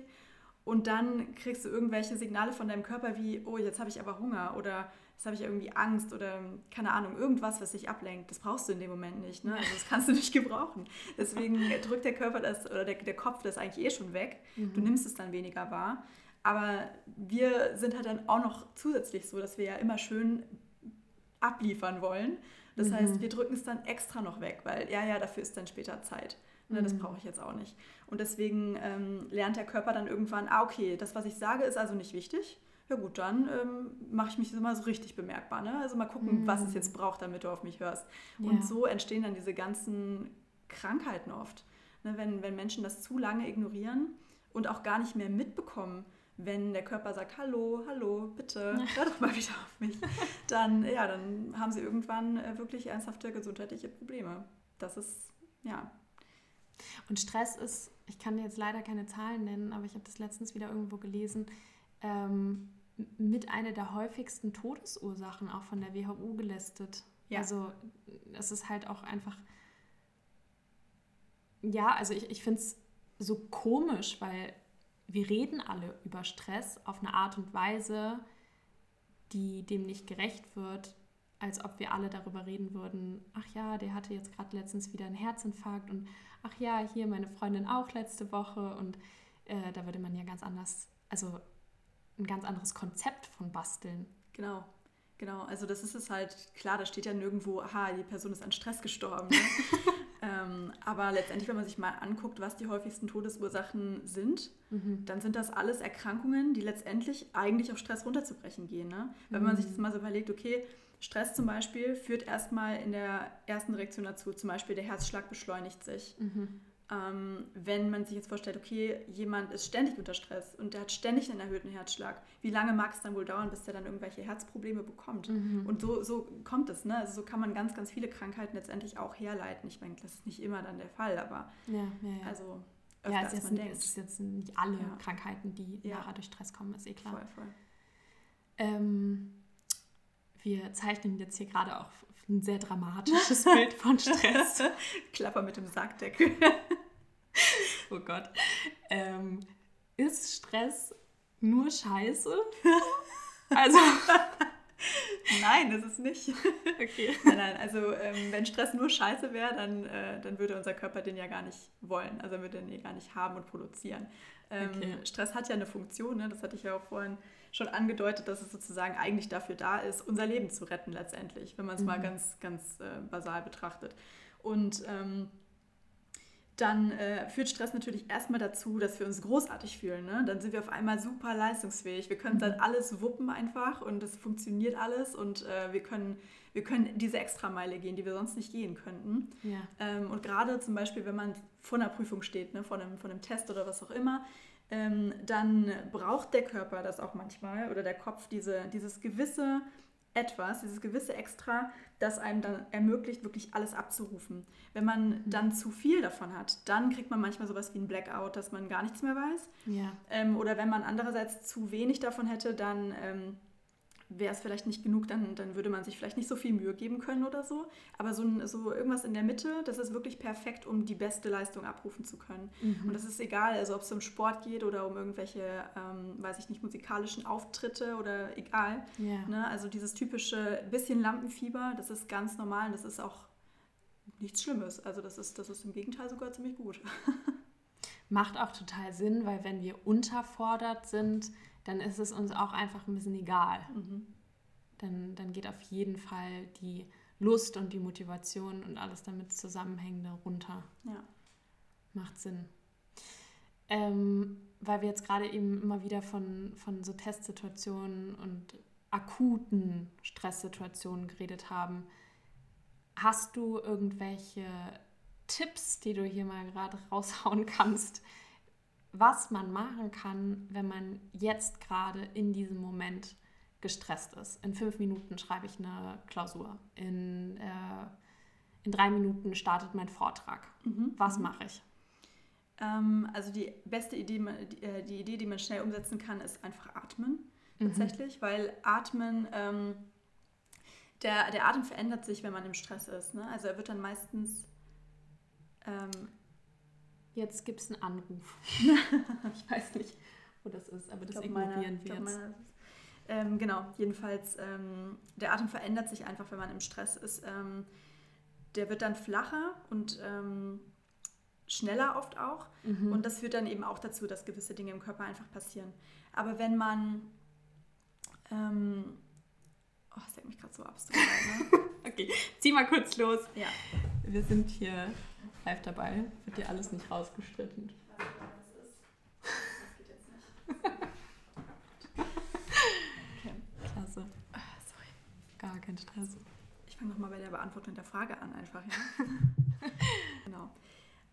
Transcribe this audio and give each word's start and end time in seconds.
Und 0.65 0.87
dann 0.87 1.33
kriegst 1.35 1.63
du 1.63 1.69
irgendwelche 1.69 2.17
Signale 2.17 2.51
von 2.51 2.67
deinem 2.67 2.83
Körper 2.83 3.15
wie, 3.15 3.41
oh, 3.45 3.57
jetzt 3.57 3.79
habe 3.79 3.89
ich 3.89 4.01
aber 4.01 4.19
Hunger 4.19 4.55
oder 4.57 4.91
jetzt 5.17 5.25
habe 5.25 5.35
ich 5.35 5.41
irgendwie 5.41 5.71
Angst 5.71 6.13
oder 6.13 6.39
keine 6.69 6.91
Ahnung, 6.91 7.17
irgendwas, 7.17 7.59
was 7.59 7.71
dich 7.71 7.89
ablenkt. 7.89 8.29
Das 8.29 8.37
brauchst 8.37 8.69
du 8.69 8.73
in 8.73 8.79
dem 8.79 8.91
Moment 8.91 9.19
nicht. 9.19 9.43
Ne? 9.43 9.55
Also 9.55 9.67
das 9.73 9.89
kannst 9.89 10.07
du 10.07 10.11
nicht 10.13 10.31
gebrauchen. 10.31 10.85
Deswegen 11.17 11.59
drückt 11.81 12.05
der 12.05 12.13
Körper 12.13 12.39
das 12.39 12.67
oder 12.67 12.85
der, 12.85 12.95
der 12.95 13.15
Kopf 13.15 13.41
das 13.41 13.57
eigentlich 13.57 13.83
eh 13.83 13.89
schon 13.89 14.13
weg. 14.13 14.37
Mhm. 14.55 14.73
Du 14.73 14.81
nimmst 14.81 15.07
es 15.07 15.15
dann 15.15 15.31
weniger 15.31 15.71
wahr. 15.71 16.03
Aber 16.43 16.87
wir 17.07 17.75
sind 17.77 17.95
halt 17.95 18.05
dann 18.05 18.29
auch 18.29 18.43
noch 18.43 18.67
zusätzlich 18.75 19.27
so, 19.27 19.39
dass 19.39 19.57
wir 19.57 19.65
ja 19.65 19.75
immer 19.77 19.97
schön 19.97 20.43
abliefern 21.39 21.99
wollen. 22.01 22.37
Das 22.75 22.89
mhm. 22.89 22.93
heißt, 22.93 23.19
wir 23.19 23.29
drücken 23.29 23.55
es 23.55 23.63
dann 23.63 23.83
extra 23.85 24.21
noch 24.21 24.39
weg, 24.39 24.59
weil 24.65 24.87
ja, 24.91 25.03
ja, 25.03 25.17
dafür 25.17 25.41
ist 25.41 25.57
dann 25.57 25.65
später 25.65 26.03
Zeit. 26.03 26.37
Ne, 26.69 26.83
das 26.83 26.93
mhm. 26.93 26.99
brauche 26.99 27.17
ich 27.17 27.23
jetzt 27.23 27.41
auch 27.41 27.53
nicht. 27.53 27.75
Und 28.05 28.19
deswegen 28.19 28.77
ähm, 28.83 29.27
lernt 29.31 29.55
der 29.55 29.65
Körper 29.65 29.93
dann 29.93 30.05
irgendwann, 30.05 30.47
ah, 30.47 30.61
okay, 30.61 30.95
das, 30.95 31.15
was 31.15 31.25
ich 31.25 31.33
sage, 31.33 31.63
ist 31.63 31.77
also 31.77 31.95
nicht 31.95 32.13
wichtig 32.13 32.59
ja 32.89 32.95
gut, 32.95 33.17
dann 33.17 33.49
ähm, 33.49 33.91
mache 34.11 34.29
ich 34.29 34.37
mich 34.37 34.53
immer 34.53 34.75
so 34.75 34.83
richtig 34.83 35.15
bemerkbar. 35.15 35.61
Ne? 35.61 35.77
Also 35.79 35.95
mal 35.95 36.05
gucken, 36.05 36.41
mhm. 36.41 36.47
was 36.47 36.61
es 36.61 36.73
jetzt 36.73 36.93
braucht, 36.93 37.21
damit 37.21 37.43
du 37.43 37.49
auf 37.49 37.63
mich 37.63 37.79
hörst. 37.79 38.05
Ja. 38.39 38.49
Und 38.49 38.65
so 38.65 38.85
entstehen 38.85 39.23
dann 39.23 39.33
diese 39.33 39.53
ganzen 39.53 40.29
Krankheiten 40.69 41.31
oft. 41.31 41.65
Ne? 42.03 42.13
Wenn, 42.17 42.41
wenn 42.41 42.55
Menschen 42.55 42.83
das 42.83 43.01
zu 43.01 43.17
lange 43.17 43.47
ignorieren 43.47 44.13
und 44.53 44.67
auch 44.67 44.83
gar 44.83 44.99
nicht 44.99 45.15
mehr 45.15 45.29
mitbekommen, 45.29 46.05
wenn 46.37 46.71
der 46.71 46.83
Körper 46.83 47.13
sagt, 47.13 47.37
hallo, 47.37 47.83
hallo, 47.87 48.31
bitte, 48.35 48.77
hör 48.95 49.05
doch 49.05 49.19
mal 49.19 49.35
wieder 49.35 49.49
auf 49.49 49.79
mich, 49.79 49.97
dann, 50.47 50.85
ja, 50.85 51.07
dann 51.07 51.59
haben 51.59 51.71
sie 51.71 51.81
irgendwann 51.81 52.37
äh, 52.37 52.57
wirklich 52.57 52.87
ernsthafte 52.87 53.31
gesundheitliche 53.31 53.89
Probleme. 53.89 54.45
Das 54.77 54.97
ist, 54.97 55.33
ja. 55.63 55.91
Und 57.09 57.19
Stress 57.19 57.57
ist, 57.57 57.91
ich 58.05 58.19
kann 58.19 58.37
jetzt 58.37 58.57
leider 58.57 58.83
keine 58.83 59.07
Zahlen 59.07 59.45
nennen, 59.45 59.73
aber 59.73 59.85
ich 59.85 59.95
habe 59.95 60.03
das 60.05 60.19
letztens 60.19 60.53
wieder 60.53 60.69
irgendwo 60.69 60.97
gelesen, 60.97 61.47
ähm, 62.01 62.69
mit 63.17 63.49
einer 63.49 63.71
der 63.71 63.93
häufigsten 63.93 64.53
Todesursachen 64.53 65.49
auch 65.49 65.63
von 65.63 65.81
der 65.81 65.93
WHO 65.93 66.33
gelistet. 66.33 67.03
Ja. 67.29 67.39
Also 67.39 67.71
es 68.33 68.51
ist 68.51 68.69
halt 68.69 68.87
auch 68.87 69.03
einfach, 69.03 69.37
ja, 71.61 71.95
also 71.95 72.13
ich, 72.13 72.29
ich 72.29 72.43
finde 72.43 72.59
es 72.59 72.77
so 73.19 73.35
komisch, 73.51 74.19
weil 74.21 74.53
wir 75.07 75.29
reden 75.29 75.61
alle 75.61 75.99
über 76.05 76.23
Stress 76.23 76.79
auf 76.85 76.99
eine 76.99 77.13
Art 77.13 77.37
und 77.37 77.53
Weise, 77.53 78.19
die 79.31 79.63
dem 79.63 79.85
nicht 79.85 80.07
gerecht 80.07 80.55
wird, 80.55 80.95
als 81.39 81.63
ob 81.63 81.79
wir 81.79 81.93
alle 81.93 82.09
darüber 82.09 82.45
reden 82.45 82.73
würden, 82.73 83.23
ach 83.33 83.45
ja, 83.53 83.77
der 83.77 83.93
hatte 83.93 84.13
jetzt 84.13 84.33
gerade 84.35 84.57
letztens 84.57 84.91
wieder 84.93 85.05
einen 85.05 85.15
Herzinfarkt 85.15 85.89
und 85.89 86.07
ach 86.43 86.59
ja, 86.59 86.79
hier 86.93 87.07
meine 87.07 87.27
Freundin 87.27 87.67
auch 87.67 87.91
letzte 87.93 88.31
Woche 88.31 88.75
und 88.77 88.97
äh, 89.45 89.71
da 89.73 89.85
würde 89.85 89.99
man 89.99 90.15
ja 90.15 90.23
ganz 90.23 90.43
anders, 90.43 90.89
also 91.09 91.39
ein 92.19 92.25
ganz 92.25 92.43
anderes 92.43 92.73
Konzept 92.73 93.27
von 93.37 93.51
Basteln. 93.51 94.05
Genau. 94.33 94.63
Genau, 95.19 95.41
also 95.43 95.65
das 95.65 95.83
ist 95.83 95.95
es 95.95 96.11
halt, 96.11 96.35
klar, 96.53 96.77
da 96.77 96.85
steht 96.85 97.07
ja 97.07 97.13
nirgendwo, 97.13 97.59
aha, 97.59 97.91
die 97.93 98.03
Person 98.03 98.31
ist 98.31 98.43
an 98.43 98.51
Stress 98.51 98.83
gestorben. 98.83 99.29
Ne? 99.29 99.37
ähm, 100.21 100.71
aber 100.85 101.11
letztendlich, 101.11 101.47
wenn 101.47 101.55
man 101.55 101.65
sich 101.65 101.79
mal 101.79 101.89
anguckt, 101.89 102.39
was 102.39 102.55
die 102.55 102.67
häufigsten 102.67 103.07
Todesursachen 103.07 104.05
sind, 104.05 104.51
mhm. 104.69 105.05
dann 105.05 105.19
sind 105.21 105.35
das 105.35 105.51
alles 105.51 105.81
Erkrankungen, 105.81 106.53
die 106.53 106.61
letztendlich 106.61 107.25
eigentlich 107.33 107.71
auf 107.71 107.79
Stress 107.79 108.05
runterzubrechen 108.05 108.67
gehen. 108.67 108.89
Ne? 108.89 109.09
Wenn 109.31 109.41
mhm. 109.41 109.47
man 109.47 109.55
sich 109.55 109.65
das 109.65 109.77
mal 109.77 109.91
so 109.91 109.97
überlegt, 109.97 110.29
okay, 110.29 110.63
Stress 110.99 111.33
zum 111.33 111.47
Beispiel 111.47 111.95
führt 111.95 112.27
erstmal 112.27 112.79
in 112.81 112.91
der 112.91 113.31
ersten 113.47 113.73
Reaktion 113.73 114.05
dazu, 114.05 114.33
zum 114.33 114.49
Beispiel 114.49 114.75
der 114.75 114.83
Herzschlag 114.83 115.29
beschleunigt 115.29 115.83
sich. 115.83 116.15
Mhm 116.19 116.61
ähm, 116.89 117.47
wenn 117.53 117.89
man 117.89 118.05
sich 118.05 118.15
jetzt 118.15 118.29
vorstellt, 118.29 118.55
okay, 118.55 119.01
jemand 119.07 119.51
ist 119.51 119.65
ständig 119.65 119.97
unter 119.97 120.13
Stress 120.13 120.55
und 120.55 120.73
der 120.73 120.81
hat 120.81 120.91
ständig 120.91 121.29
einen 121.29 121.41
erhöhten 121.41 121.69
Herzschlag, 121.69 122.21
wie 122.41 122.49
lange 122.49 122.71
mag 122.71 122.93
es 122.93 123.01
dann 123.01 123.13
wohl 123.13 123.25
dauern, 123.25 123.49
bis 123.49 123.63
der 123.63 123.73
dann 123.73 123.85
irgendwelche 123.85 124.21
Herzprobleme 124.21 124.83
bekommt? 124.83 125.27
Mhm. 125.27 125.65
Und 125.65 125.81
so, 125.81 126.01
so 126.03 126.29
kommt 126.45 126.69
es, 126.69 126.85
ne? 126.85 126.97
Also 126.97 127.21
so 127.21 127.25
kann 127.25 127.41
man 127.41 127.53
ganz, 127.53 127.73
ganz 127.73 127.91
viele 127.91 128.07
Krankheiten 128.07 128.55
letztendlich 128.55 128.97
auch 128.97 129.13
herleiten. 129.15 129.67
Ich 129.67 129.79
denke, 129.79 130.01
das 130.01 130.13
ist 130.13 130.25
nicht 130.25 130.41
immer 130.41 130.61
dann 130.63 130.77
der 130.77 130.89
Fall, 130.89 131.17
aber 131.17 131.51
ja, 131.67 131.91
ja, 132.01 132.09
ja. 132.09 132.25
also 132.25 132.63
öfter, 133.03 133.19
ja, 133.19 133.27
es 133.27 133.33
als 133.33 133.43
man 133.43 133.55
denkt. 133.55 133.73
Es 133.73 133.85
ist 133.85 133.97
jetzt 133.97 134.19
nicht 134.21 134.57
alle 134.57 134.77
ja. 134.77 134.97
Krankheiten, 134.99 135.53
die 135.53 135.81
ja. 135.83 135.97
nachher 135.97 136.13
durch 136.13 136.27
Stress 136.27 136.53
kommen, 136.53 136.73
ist 136.73 136.87
eh 136.87 136.93
klar. 136.93 137.13
Voll, 137.13 137.27
voll. 137.35 137.53
Ähm, 138.59 139.33
wir 140.41 140.71
zeichnen 140.73 141.17
jetzt 141.17 141.37
hier 141.37 141.47
gerade 141.47 141.77
auch 141.77 141.89
ein 142.29 142.41
sehr 142.41 142.59
dramatisches 142.59 143.43
Bild 143.45 143.73
von 143.73 143.97
Stress. 143.99 144.63
Klapper 145.13 145.41
mit 145.41 145.57
dem 145.57 145.67
Sackdeckel. 145.67 146.31
oh 147.91 147.99
Gott. 147.99 148.29
Ähm, 148.89 149.39
ist 149.95 150.35
Stress 150.35 150.93
nur 151.39 151.69
Scheiße? 151.71 152.35
Also. 153.49 153.77
Nein, 155.41 155.71
das 155.71 155.83
ist 155.91 155.99
nicht. 155.99 156.29
Okay. 156.79 157.15
Nein, 157.23 157.37
nein, 157.37 157.57
also 157.57 157.93
ähm, 157.93 158.31
wenn 158.31 158.45
Stress 158.45 158.73
nur 158.73 158.89
Scheiße 158.89 159.33
wäre, 159.33 159.55
dann, 159.55 159.85
äh, 159.85 160.21
dann 160.21 160.37
würde 160.39 160.55
unser 160.55 160.73
Körper 160.73 161.01
den 161.01 161.17
ja 161.17 161.27
gar 161.27 161.41
nicht 161.41 161.57
wollen. 161.81 162.21
Also 162.21 162.39
würde 162.41 162.61
den 162.61 162.83
gar 162.83 162.93
nicht 162.93 163.15
haben 163.15 163.35
und 163.35 163.47
produzieren. 163.47 164.07
Ähm, 164.49 164.69
okay. 164.75 164.97
Stress 165.03 165.33
hat 165.33 165.49
ja 165.49 165.55
eine 165.55 165.65
Funktion, 165.65 166.17
ne? 166.17 166.29
das 166.29 166.41
hatte 166.43 166.55
ich 166.55 166.63
ja 166.63 166.75
auch 166.75 166.83
vorhin 166.83 167.17
schon 167.57 167.67
angedeutet, 167.67 168.27
dass 168.27 168.41
es 168.41 168.51
sozusagen 168.51 168.95
eigentlich 168.97 169.29
dafür 169.29 169.55
da 169.55 169.79
ist, 169.79 170.07
unser 170.07 170.27
Leben 170.27 170.51
zu 170.51 170.65
retten 170.65 170.91
letztendlich, 170.91 171.57
wenn 171.57 171.65
man 171.65 171.75
es 171.75 171.81
mhm. 171.81 171.87
mal 171.87 171.99
ganz, 171.99 172.37
ganz 172.39 172.79
äh, 172.79 173.01
basal 173.09 173.41
betrachtet. 173.41 173.95
Und 174.43 174.83
ähm, 174.87 175.27
dann 176.55 176.91
äh, 176.91 177.27
führt 177.29 177.49
Stress 177.49 177.73
natürlich 177.73 178.09
erstmal 178.09 178.39
dazu, 178.39 178.77
dass 178.77 178.99
wir 178.99 179.07
uns 179.07 179.23
großartig 179.23 179.79
fühlen. 179.79 180.05
Ne? 180.05 180.23
Dann 180.27 180.39
sind 180.39 180.53
wir 180.53 180.59
auf 180.59 180.69
einmal 180.69 180.99
super 180.99 181.33
leistungsfähig. 181.33 182.09
Wir 182.11 182.17
können 182.17 182.37
dann 182.37 182.53
mhm. 182.53 182.61
alles 182.61 183.01
wuppen 183.01 183.31
einfach 183.31 183.81
und 183.81 184.03
es 184.03 184.15
funktioniert 184.15 184.75
alles 184.75 185.15
und 185.15 185.43
äh, 185.47 185.73
wir, 185.73 185.81
können, 185.81 186.17
wir 186.53 186.63
können 186.63 186.95
diese 186.95 187.17
Extrameile 187.17 187.79
gehen, 187.79 187.95
die 187.95 188.05
wir 188.05 188.13
sonst 188.13 188.37
nicht 188.37 188.51
gehen 188.51 188.75
könnten. 188.75 189.31
Ja. 189.41 189.57
Ähm, 189.79 190.11
und 190.11 190.21
gerade 190.21 190.59
zum 190.59 190.75
Beispiel, 190.75 191.05
wenn 191.07 191.15
man 191.15 191.33
vor 191.61 191.79
einer 191.79 191.89
Prüfung 191.89 192.21
steht, 192.21 192.53
ne, 192.53 192.63
vor, 192.63 192.77
einem, 192.79 192.99
vor 192.99 193.09
einem 193.09 193.21
Test 193.21 193.49
oder 193.49 193.65
was 193.65 193.81
auch 193.81 193.91
immer, 193.91 194.23
ähm, 194.69 195.13
dann 195.25 195.71
braucht 195.91 196.33
der 196.33 196.43
Körper 196.43 196.83
das 196.83 196.99
auch 196.99 197.13
manchmal 197.13 197.71
oder 197.71 197.83
der 197.83 197.93
Kopf 197.93 198.27
diese, 198.27 198.65
dieses 198.73 198.99
gewisse 198.99 199.61
etwas, 200.17 200.61
dieses 200.61 200.81
gewisse 200.81 201.13
Extra, 201.13 201.71
das 201.99 202.17
einem 202.17 202.41
dann 202.41 202.65
ermöglicht, 202.71 203.23
wirklich 203.23 203.53
alles 203.53 203.73
abzurufen. 203.73 204.45
Wenn 204.73 204.83
man 204.83 205.09
mhm. 205.09 205.23
dann 205.27 205.53
zu 205.53 205.69
viel 205.69 206.01
davon 206.01 206.35
hat, 206.35 206.57
dann 206.67 206.89
kriegt 206.89 207.11
man 207.11 207.21
manchmal 207.21 207.47
sowas 207.47 207.73
wie 207.73 207.79
ein 207.79 207.87
Blackout, 207.87 208.35
dass 208.35 208.51
man 208.51 208.67
gar 208.67 208.81
nichts 208.81 209.03
mehr 209.03 209.15
weiß. 209.15 209.49
Ja. 209.67 209.91
Ähm, 210.09 210.37
oder 210.37 210.57
wenn 210.57 210.69
man 210.69 210.83
andererseits 210.83 211.47
zu 211.47 211.71
wenig 211.71 211.99
davon 211.99 212.27
hätte, 212.27 212.53
dann 212.53 212.93
ähm, 213.01 213.37
wäre 214.09 214.33
es 214.33 214.39
vielleicht 214.39 214.65
nicht 214.67 214.83
genug, 214.83 215.07
dann, 215.07 215.35
dann 215.35 215.55
würde 215.55 215.69
man 215.69 215.83
sich 215.83 215.97
vielleicht 215.97 216.15
nicht 216.15 216.29
so 216.29 216.35
viel 216.35 216.53
Mühe 216.53 216.73
geben 216.73 216.99
können 216.99 217.25
oder 217.25 217.43
so. 217.43 217.65
Aber 217.97 218.13
so, 218.13 218.23
so 218.45 218.71
irgendwas 218.73 219.03
in 219.03 219.13
der 219.13 219.23
Mitte, 219.23 219.63
das 219.65 219.77
ist 219.77 219.93
wirklich 219.93 220.17
perfekt, 220.17 220.65
um 220.65 220.85
die 220.85 220.95
beste 220.95 221.29
Leistung 221.29 221.65
abrufen 221.65 222.05
zu 222.05 222.17
können. 222.17 222.49
Mhm. 222.61 222.87
Und 222.87 222.93
das 222.93 223.03
ist 223.03 223.19
egal, 223.19 223.53
also 223.53 223.75
ob 223.75 223.81
es 223.81 223.91
um 223.91 223.99
Sport 223.99 224.43
geht 224.43 224.63
oder 224.63 224.87
um 224.87 224.95
irgendwelche, 224.95 225.41
ähm, 225.75 226.15
weiß 226.19 226.39
ich 226.39 226.49
nicht, 226.49 226.63
musikalischen 226.63 227.25
Auftritte 227.25 227.97
oder 227.97 228.37
egal. 228.37 228.85
Yeah. 228.97 229.27
Ne? 229.27 229.47
Also 229.47 229.67
dieses 229.67 229.93
typische 229.93 230.63
bisschen 230.71 231.01
Lampenfieber, 231.01 231.73
das 231.75 231.89
ist 231.89 232.07
ganz 232.07 232.37
normal 232.37 232.67
und 232.67 232.73
das 232.73 232.85
ist 232.85 233.01
auch 233.01 233.27
nichts 234.19 234.41
Schlimmes. 234.41 234.79
Also 234.79 235.01
das 235.01 235.17
ist, 235.17 235.37
das 235.37 235.49
ist 235.49 235.65
im 235.65 235.73
Gegenteil 235.73 236.09
sogar 236.09 236.31
ziemlich 236.31 236.55
gut. 236.55 236.79
Macht 238.09 238.37
auch 238.37 238.53
total 238.53 238.93
Sinn, 238.93 239.25
weil 239.25 239.43
wenn 239.43 239.61
wir 239.61 239.85
unterfordert 239.85 240.87
sind, 240.87 241.29
dann 241.67 241.81
ist 241.81 241.99
es 241.99 242.13
uns 242.13 242.31
auch 242.31 242.53
einfach 242.53 242.87
ein 242.87 242.95
bisschen 242.95 243.15
egal. 243.15 243.59
Mhm. 243.75 244.07
Dann, 244.77 245.15
dann 245.15 245.33
geht 245.33 245.47
auf 245.47 245.59
jeden 245.63 245.97
Fall 245.97 246.45
die 246.61 246.85
Lust 247.19 247.57
und 247.57 247.73
die 247.73 247.79
Motivation 247.79 248.63
und 248.63 248.77
alles 248.77 249.03
damit 249.03 249.33
Zusammenhängende 249.33 250.11
runter. 250.23 250.63
Ja. 250.85 251.03
Macht 251.93 252.17
Sinn. 252.17 252.45
Ähm, 253.67 254.37
weil 254.61 254.81
wir 254.81 254.87
jetzt 254.87 255.03
gerade 255.03 255.29
eben 255.29 255.61
immer 255.61 255.83
wieder 255.83 256.01
von, 256.01 256.53
von 256.55 256.85
so 256.85 256.93
Testsituationen 256.93 258.15
und 258.15 258.57
akuten 258.89 259.91
Stresssituationen 260.03 261.07
geredet 261.07 261.49
haben. 261.49 261.85
Hast 262.95 263.35
du 263.35 263.59
irgendwelche 263.59 264.45
Tipps, 265.27 265.81
die 265.81 265.93
du 265.93 266.05
hier 266.05 266.23
mal 266.23 266.45
gerade 266.45 266.77
raushauen 266.93 267.45
kannst, 267.45 268.01
was 268.99 269.31
man 269.31 269.51
machen 269.51 269.91
kann, 269.91 270.47
wenn 270.49 270.67
man 270.67 270.99
jetzt 271.13 271.61
gerade 271.61 272.03
in 272.13 272.33
diesem 272.33 272.57
Moment 272.57 273.15
gestresst 273.61 274.13
ist? 274.15 274.43
In 274.43 274.53
fünf 274.53 274.79
Minuten 274.79 275.17
schreibe 275.17 275.45
ich 275.45 275.59
eine 275.59 275.99
Klausur. 276.07 276.57
In, 276.75 277.37
äh, 277.37 277.85
in 278.63 278.71
drei 278.71 278.89
Minuten 278.89 279.35
startet 279.35 279.73
mein 279.73 279.89
Vortrag. 279.89 280.47
Mhm. 280.63 280.93
Was 280.97 281.17
mhm. 281.17 281.23
mache 281.23 281.45
ich? 281.45 281.61
Ähm, 282.59 283.09
also 283.13 283.31
die 283.31 283.53
beste 283.65 283.95
Idee, 283.95 284.19
die, 284.51 284.63
äh, 284.63 284.83
die, 284.83 284.99
Idee, 284.99 285.17
die 285.17 285.25
man 285.27 285.39
schnell 285.39 285.61
umsetzen 285.61 285.97
kann, 285.97 286.21
ist 286.21 286.43
einfach 286.43 286.75
atmen. 286.75 287.19
Mhm. 287.59 287.67
Tatsächlich, 287.67 288.21
weil 288.21 288.55
Atmen 288.63 289.27
ähm, 289.31 289.75
der, 291.03 291.29
der 291.31 291.47
Atem 291.47 291.63
verändert 291.63 292.05
sich, 292.05 292.23
wenn 292.23 292.33
man 292.33 292.45
im 292.45 292.53
Stress 292.53 292.87
ist. 292.87 293.13
Ne? 293.13 293.27
Also 293.31 293.47
er 293.47 293.57
wird 293.57 293.69
dann 293.69 293.79
meistens. 293.79 294.47
Ähm, 295.65 296.09
jetzt 297.17 297.45
gibt 297.45 297.59
es 297.59 297.71
einen 297.71 297.81
Anruf. 297.81 298.37
ich 298.59 299.51
weiß 299.51 299.75
nicht, 299.75 299.97
wo 300.43 300.49
das 300.49 300.69
ist, 300.69 300.91
aber 300.91 301.05
das 301.05 301.13
glaub, 301.13 301.25
ignorieren 301.25 301.79
wir 301.83 301.95
jetzt. 301.95 302.19
Ähm, 303.09 303.37
genau, 303.37 303.65
jedenfalls, 303.77 304.37
ähm, 304.37 304.97
der 305.15 305.33
Atem 305.33 305.47
verändert 305.47 305.89
sich 305.89 306.05
einfach, 306.05 306.29
wenn 306.31 306.39
man 306.39 306.51
im 306.51 306.59
Stress 306.59 306.97
ist. 306.97 307.23
Ähm, 307.25 307.65
der 308.55 308.69
wird 308.69 308.81
dann 308.81 308.95
flacher 308.95 309.53
und 309.69 309.99
ähm, 310.03 310.59
schneller 311.47 311.95
oft 311.97 312.17
auch. 312.17 312.47
Mhm. 312.63 312.91
Und 312.91 313.05
das 313.05 313.19
führt 313.19 313.33
dann 313.33 313.47
eben 313.47 313.63
auch 313.63 313.79
dazu, 313.79 314.07
dass 314.07 314.25
gewisse 314.25 314.55
Dinge 314.55 314.71
im 314.71 314.79
Körper 314.79 315.03
einfach 315.03 315.29
passieren. 315.31 315.73
Aber 316.13 316.37
wenn 316.39 316.57
man 316.57 317.01
ähm, 318.31 318.97
Oh, 319.97 320.01
das 320.05 320.13
denkt 320.13 320.29
mich 320.29 320.39
gerade 320.39 320.53
so 320.53 320.63
abstrakt. 320.63 320.99
Ne? 320.99 321.59
okay, 321.91 322.11
zieh 322.39 322.51
mal 322.51 322.67
kurz 322.67 322.97
los. 322.97 323.19
Ja. 323.33 323.47
Wir 324.03 324.23
sind 324.23 324.49
hier 324.49 324.93
live 325.47 325.61
dabei. 325.61 326.03
Wird 326.25 326.37
dir 326.37 326.49
alles 326.49 326.71
nicht 326.71 326.89
rausgestritten. 326.91 327.71
Okay. 333.17 333.33
Klasse. 333.73 334.05
Ah, 334.33 334.39
sorry. 334.65 334.87
Gar 335.37 335.59
kein 335.59 335.77
Stress. 335.77 336.17
Ich 336.67 336.75
fange 336.75 336.91
nochmal 336.91 337.11
bei 337.11 337.19
der 337.19 337.29
Beantwortung 337.29 337.75
der 337.75 337.85
Frage 337.85 338.19
an, 338.19 338.33
einfach. 338.35 338.61
Ja? 338.65 339.05
genau. 340.25 340.49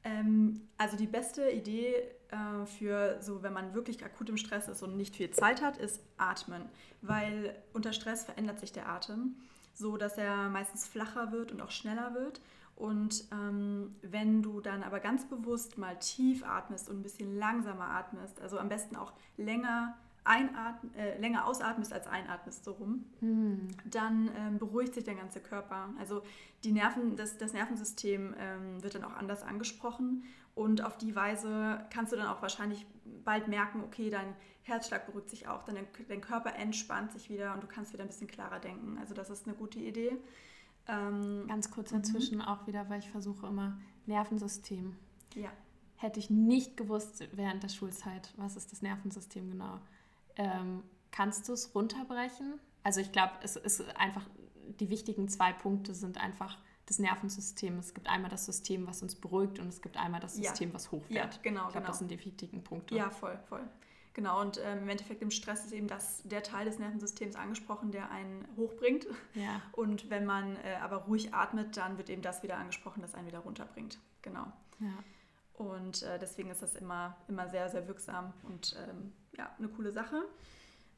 Ähm, 0.03 0.68
also 0.79 0.97
die 0.97 1.07
beste 1.07 1.51
Idee 1.51 1.94
äh, 2.31 2.66
für 2.66 3.23
so, 3.23 3.42
wenn 3.42 3.53
man 3.53 3.73
wirklich 3.73 4.05
akut 4.05 4.29
im 4.29 4.37
Stress 4.37 4.66
ist 4.68 4.83
und 4.83 4.97
nicht 4.97 5.14
viel 5.14 5.31
Zeit 5.31 5.62
hat, 5.62 5.77
ist 5.77 6.03
atmen, 6.16 6.68
weil 7.03 7.57
unter 7.73 7.92
Stress 7.92 8.25
verändert 8.25 8.59
sich 8.59 8.73
der 8.73 8.88
Atem, 8.88 9.37
so 9.75 9.97
dass 9.97 10.18
er 10.18 10.49
meistens 10.49 10.87
flacher 10.87 11.31
wird 11.31 11.53
und 11.53 11.62
auch 11.62 11.70
schneller 11.70 12.14
wird. 12.14 12.40
Und 12.77 13.25
ähm, 13.33 13.95
wenn 14.03 14.43
du 14.43 14.61
dann 14.61 14.83
aber 14.83 15.01
ganz 15.01 15.27
bewusst 15.27 15.79
mal 15.79 15.99
tief 15.99 16.45
atmest 16.45 16.89
und 16.89 17.01
ein 17.01 17.03
bisschen 17.03 17.37
langsamer 17.37 17.89
atmest, 17.89 18.41
also 18.41 18.59
am 18.59 18.69
besten 18.69 18.97
auch 18.97 19.13
länger 19.37 19.97
einatm 20.25 20.89
äh, 20.97 21.19
länger 21.19 21.47
ausatmest 21.47 21.93
als 21.93 22.07
einatmest, 22.07 22.65
so 22.65 22.73
rum, 22.73 23.05
hm. 23.21 23.69
dann 23.85 24.31
ähm, 24.37 24.59
beruhigt 24.59 24.95
sich 24.95 25.05
der 25.05 25.15
ganze 25.15 25.41
Körper. 25.41 25.91
Also 25.99 26.23
die 26.65 26.73
Nerven, 26.73 27.15
das, 27.15 27.37
das 27.37 27.53
Nervensystem 27.53 28.35
ähm, 28.39 28.83
wird 28.83 28.95
dann 28.95 29.05
auch 29.05 29.15
anders 29.15 29.43
angesprochen 29.43 30.25
und 30.55 30.83
auf 30.83 30.97
die 30.97 31.15
Weise 31.15 31.85
kannst 31.91 32.13
du 32.13 32.17
dann 32.17 32.27
auch 32.27 32.41
wahrscheinlich 32.41 32.87
bald 33.25 33.49
merken, 33.49 33.83
okay, 33.85 34.09
dein 34.09 34.35
Herzschlag 34.63 35.07
beruhigt 35.07 35.29
sich 35.29 35.47
auch, 35.47 35.65
dein, 35.65 35.87
dein 36.09 36.21
Körper 36.23 36.55
entspannt 36.55 37.13
sich 37.13 37.29
wieder 37.29 37.53
und 37.53 37.63
du 37.63 37.67
kannst 37.67 37.93
wieder 37.93 38.03
ein 38.03 38.09
bisschen 38.09 38.29
klarer 38.29 38.61
denken. 38.61 38.97
Also 38.99 39.15
das 39.15 39.29
ist 39.31 39.47
eine 39.47 39.55
gute 39.55 39.79
Idee. 39.79 40.17
Ähm, 40.87 41.44
Ganz 41.49 41.70
kurz 41.70 41.92
mhm. 41.92 41.97
dazwischen 41.97 42.42
auch 42.42 42.66
wieder, 42.66 42.88
weil 42.88 43.01
ich 43.01 43.11
versuche 43.11 43.47
immer 43.47 43.79
Nervensystem. 44.07 44.97
Ja. 45.35 45.51
Hätte 45.97 46.20
ich 46.20 46.31
nicht 46.31 46.77
gewusst 46.77 47.27
während 47.33 47.62
der 47.62 47.68
Schulzeit, 47.68 48.33
was 48.37 48.57
ist 48.57 48.73
das 48.73 48.83
Nervensystem 48.83 49.51
genau. 49.51 49.81
Ähm, 50.37 50.83
kannst 51.11 51.49
du 51.49 51.53
es 51.53 51.75
runterbrechen? 51.75 52.61
Also 52.83 53.01
ich 53.01 53.12
glaube, 53.12 53.33
es 53.42 53.57
ist 53.57 53.83
einfach, 53.97 54.29
die 54.81 54.90
wichtigen 54.90 55.29
zwei 55.29 55.53
Punkte 55.53 55.94
sind 55.94 56.18
einfach 56.18 56.59
das 56.87 56.99
Nervensystem. 56.99 57.79
Es 57.79 57.94
gibt 57.94 58.09
einmal 58.09 58.31
das 58.31 58.44
System, 58.44 58.87
was 58.87 59.03
uns 59.03 59.14
beruhigt 59.14 59.59
und 59.59 59.68
es 59.68 59.81
gibt 59.81 59.97
einmal 59.97 60.20
das 60.20 60.35
System, 60.35 60.68
ja. 60.68 60.75
was 60.75 60.90
hochfährt. 60.90 61.35
Ja, 61.37 61.40
genau. 61.42 61.61
Ich 61.62 61.68
glaube, 61.68 61.73
genau. 61.73 61.87
das 61.87 61.99
sind 61.99 62.11
die 62.11 62.23
wichtigen 62.23 62.62
Punkte. 62.62 62.94
Ja, 62.94 63.11
voll, 63.11 63.38
voll. 63.49 63.66
Genau, 64.14 64.40
und 64.40 64.61
ähm, 64.64 64.79
im 64.79 64.88
Endeffekt 64.88 65.22
im 65.22 65.33
Stress 65.33 65.64
ist 65.64 65.72
eben 65.72 65.88
das, 65.88 66.22
der 66.22 66.44
Teil 66.44 66.64
des 66.64 66.79
Nervensystems 66.79 67.35
angesprochen, 67.35 67.90
der 67.90 68.12
einen 68.12 68.46
hochbringt. 68.57 69.07
Ja. 69.35 69.61
Und 69.72 70.09
wenn 70.09 70.24
man 70.24 70.57
äh, 70.57 70.77
aber 70.81 70.98
ruhig 70.98 71.35
atmet, 71.35 71.77
dann 71.77 71.98
wird 71.98 72.09
eben 72.09 72.22
das 72.22 72.44
wieder 72.44 72.57
angesprochen, 72.57 73.03
das 73.03 73.16
einen 73.16 73.27
wieder 73.27 73.40
runterbringt. 73.40 73.98
Genau. 74.22 74.46
Ja. 74.79 74.94
Und 75.55 76.05
äh, 76.05 76.18
deswegen 76.20 76.50
ist 76.50 76.62
das 76.62 76.77
immer, 76.77 77.16
immer 77.27 77.48
sehr, 77.48 77.68
sehr 77.68 77.88
wirksam 77.88 78.33
und 78.44 78.77
ähm, 78.88 79.12
ja, 79.37 79.53
eine 79.59 79.68
coole 79.68 79.92
Sache. 79.92 80.22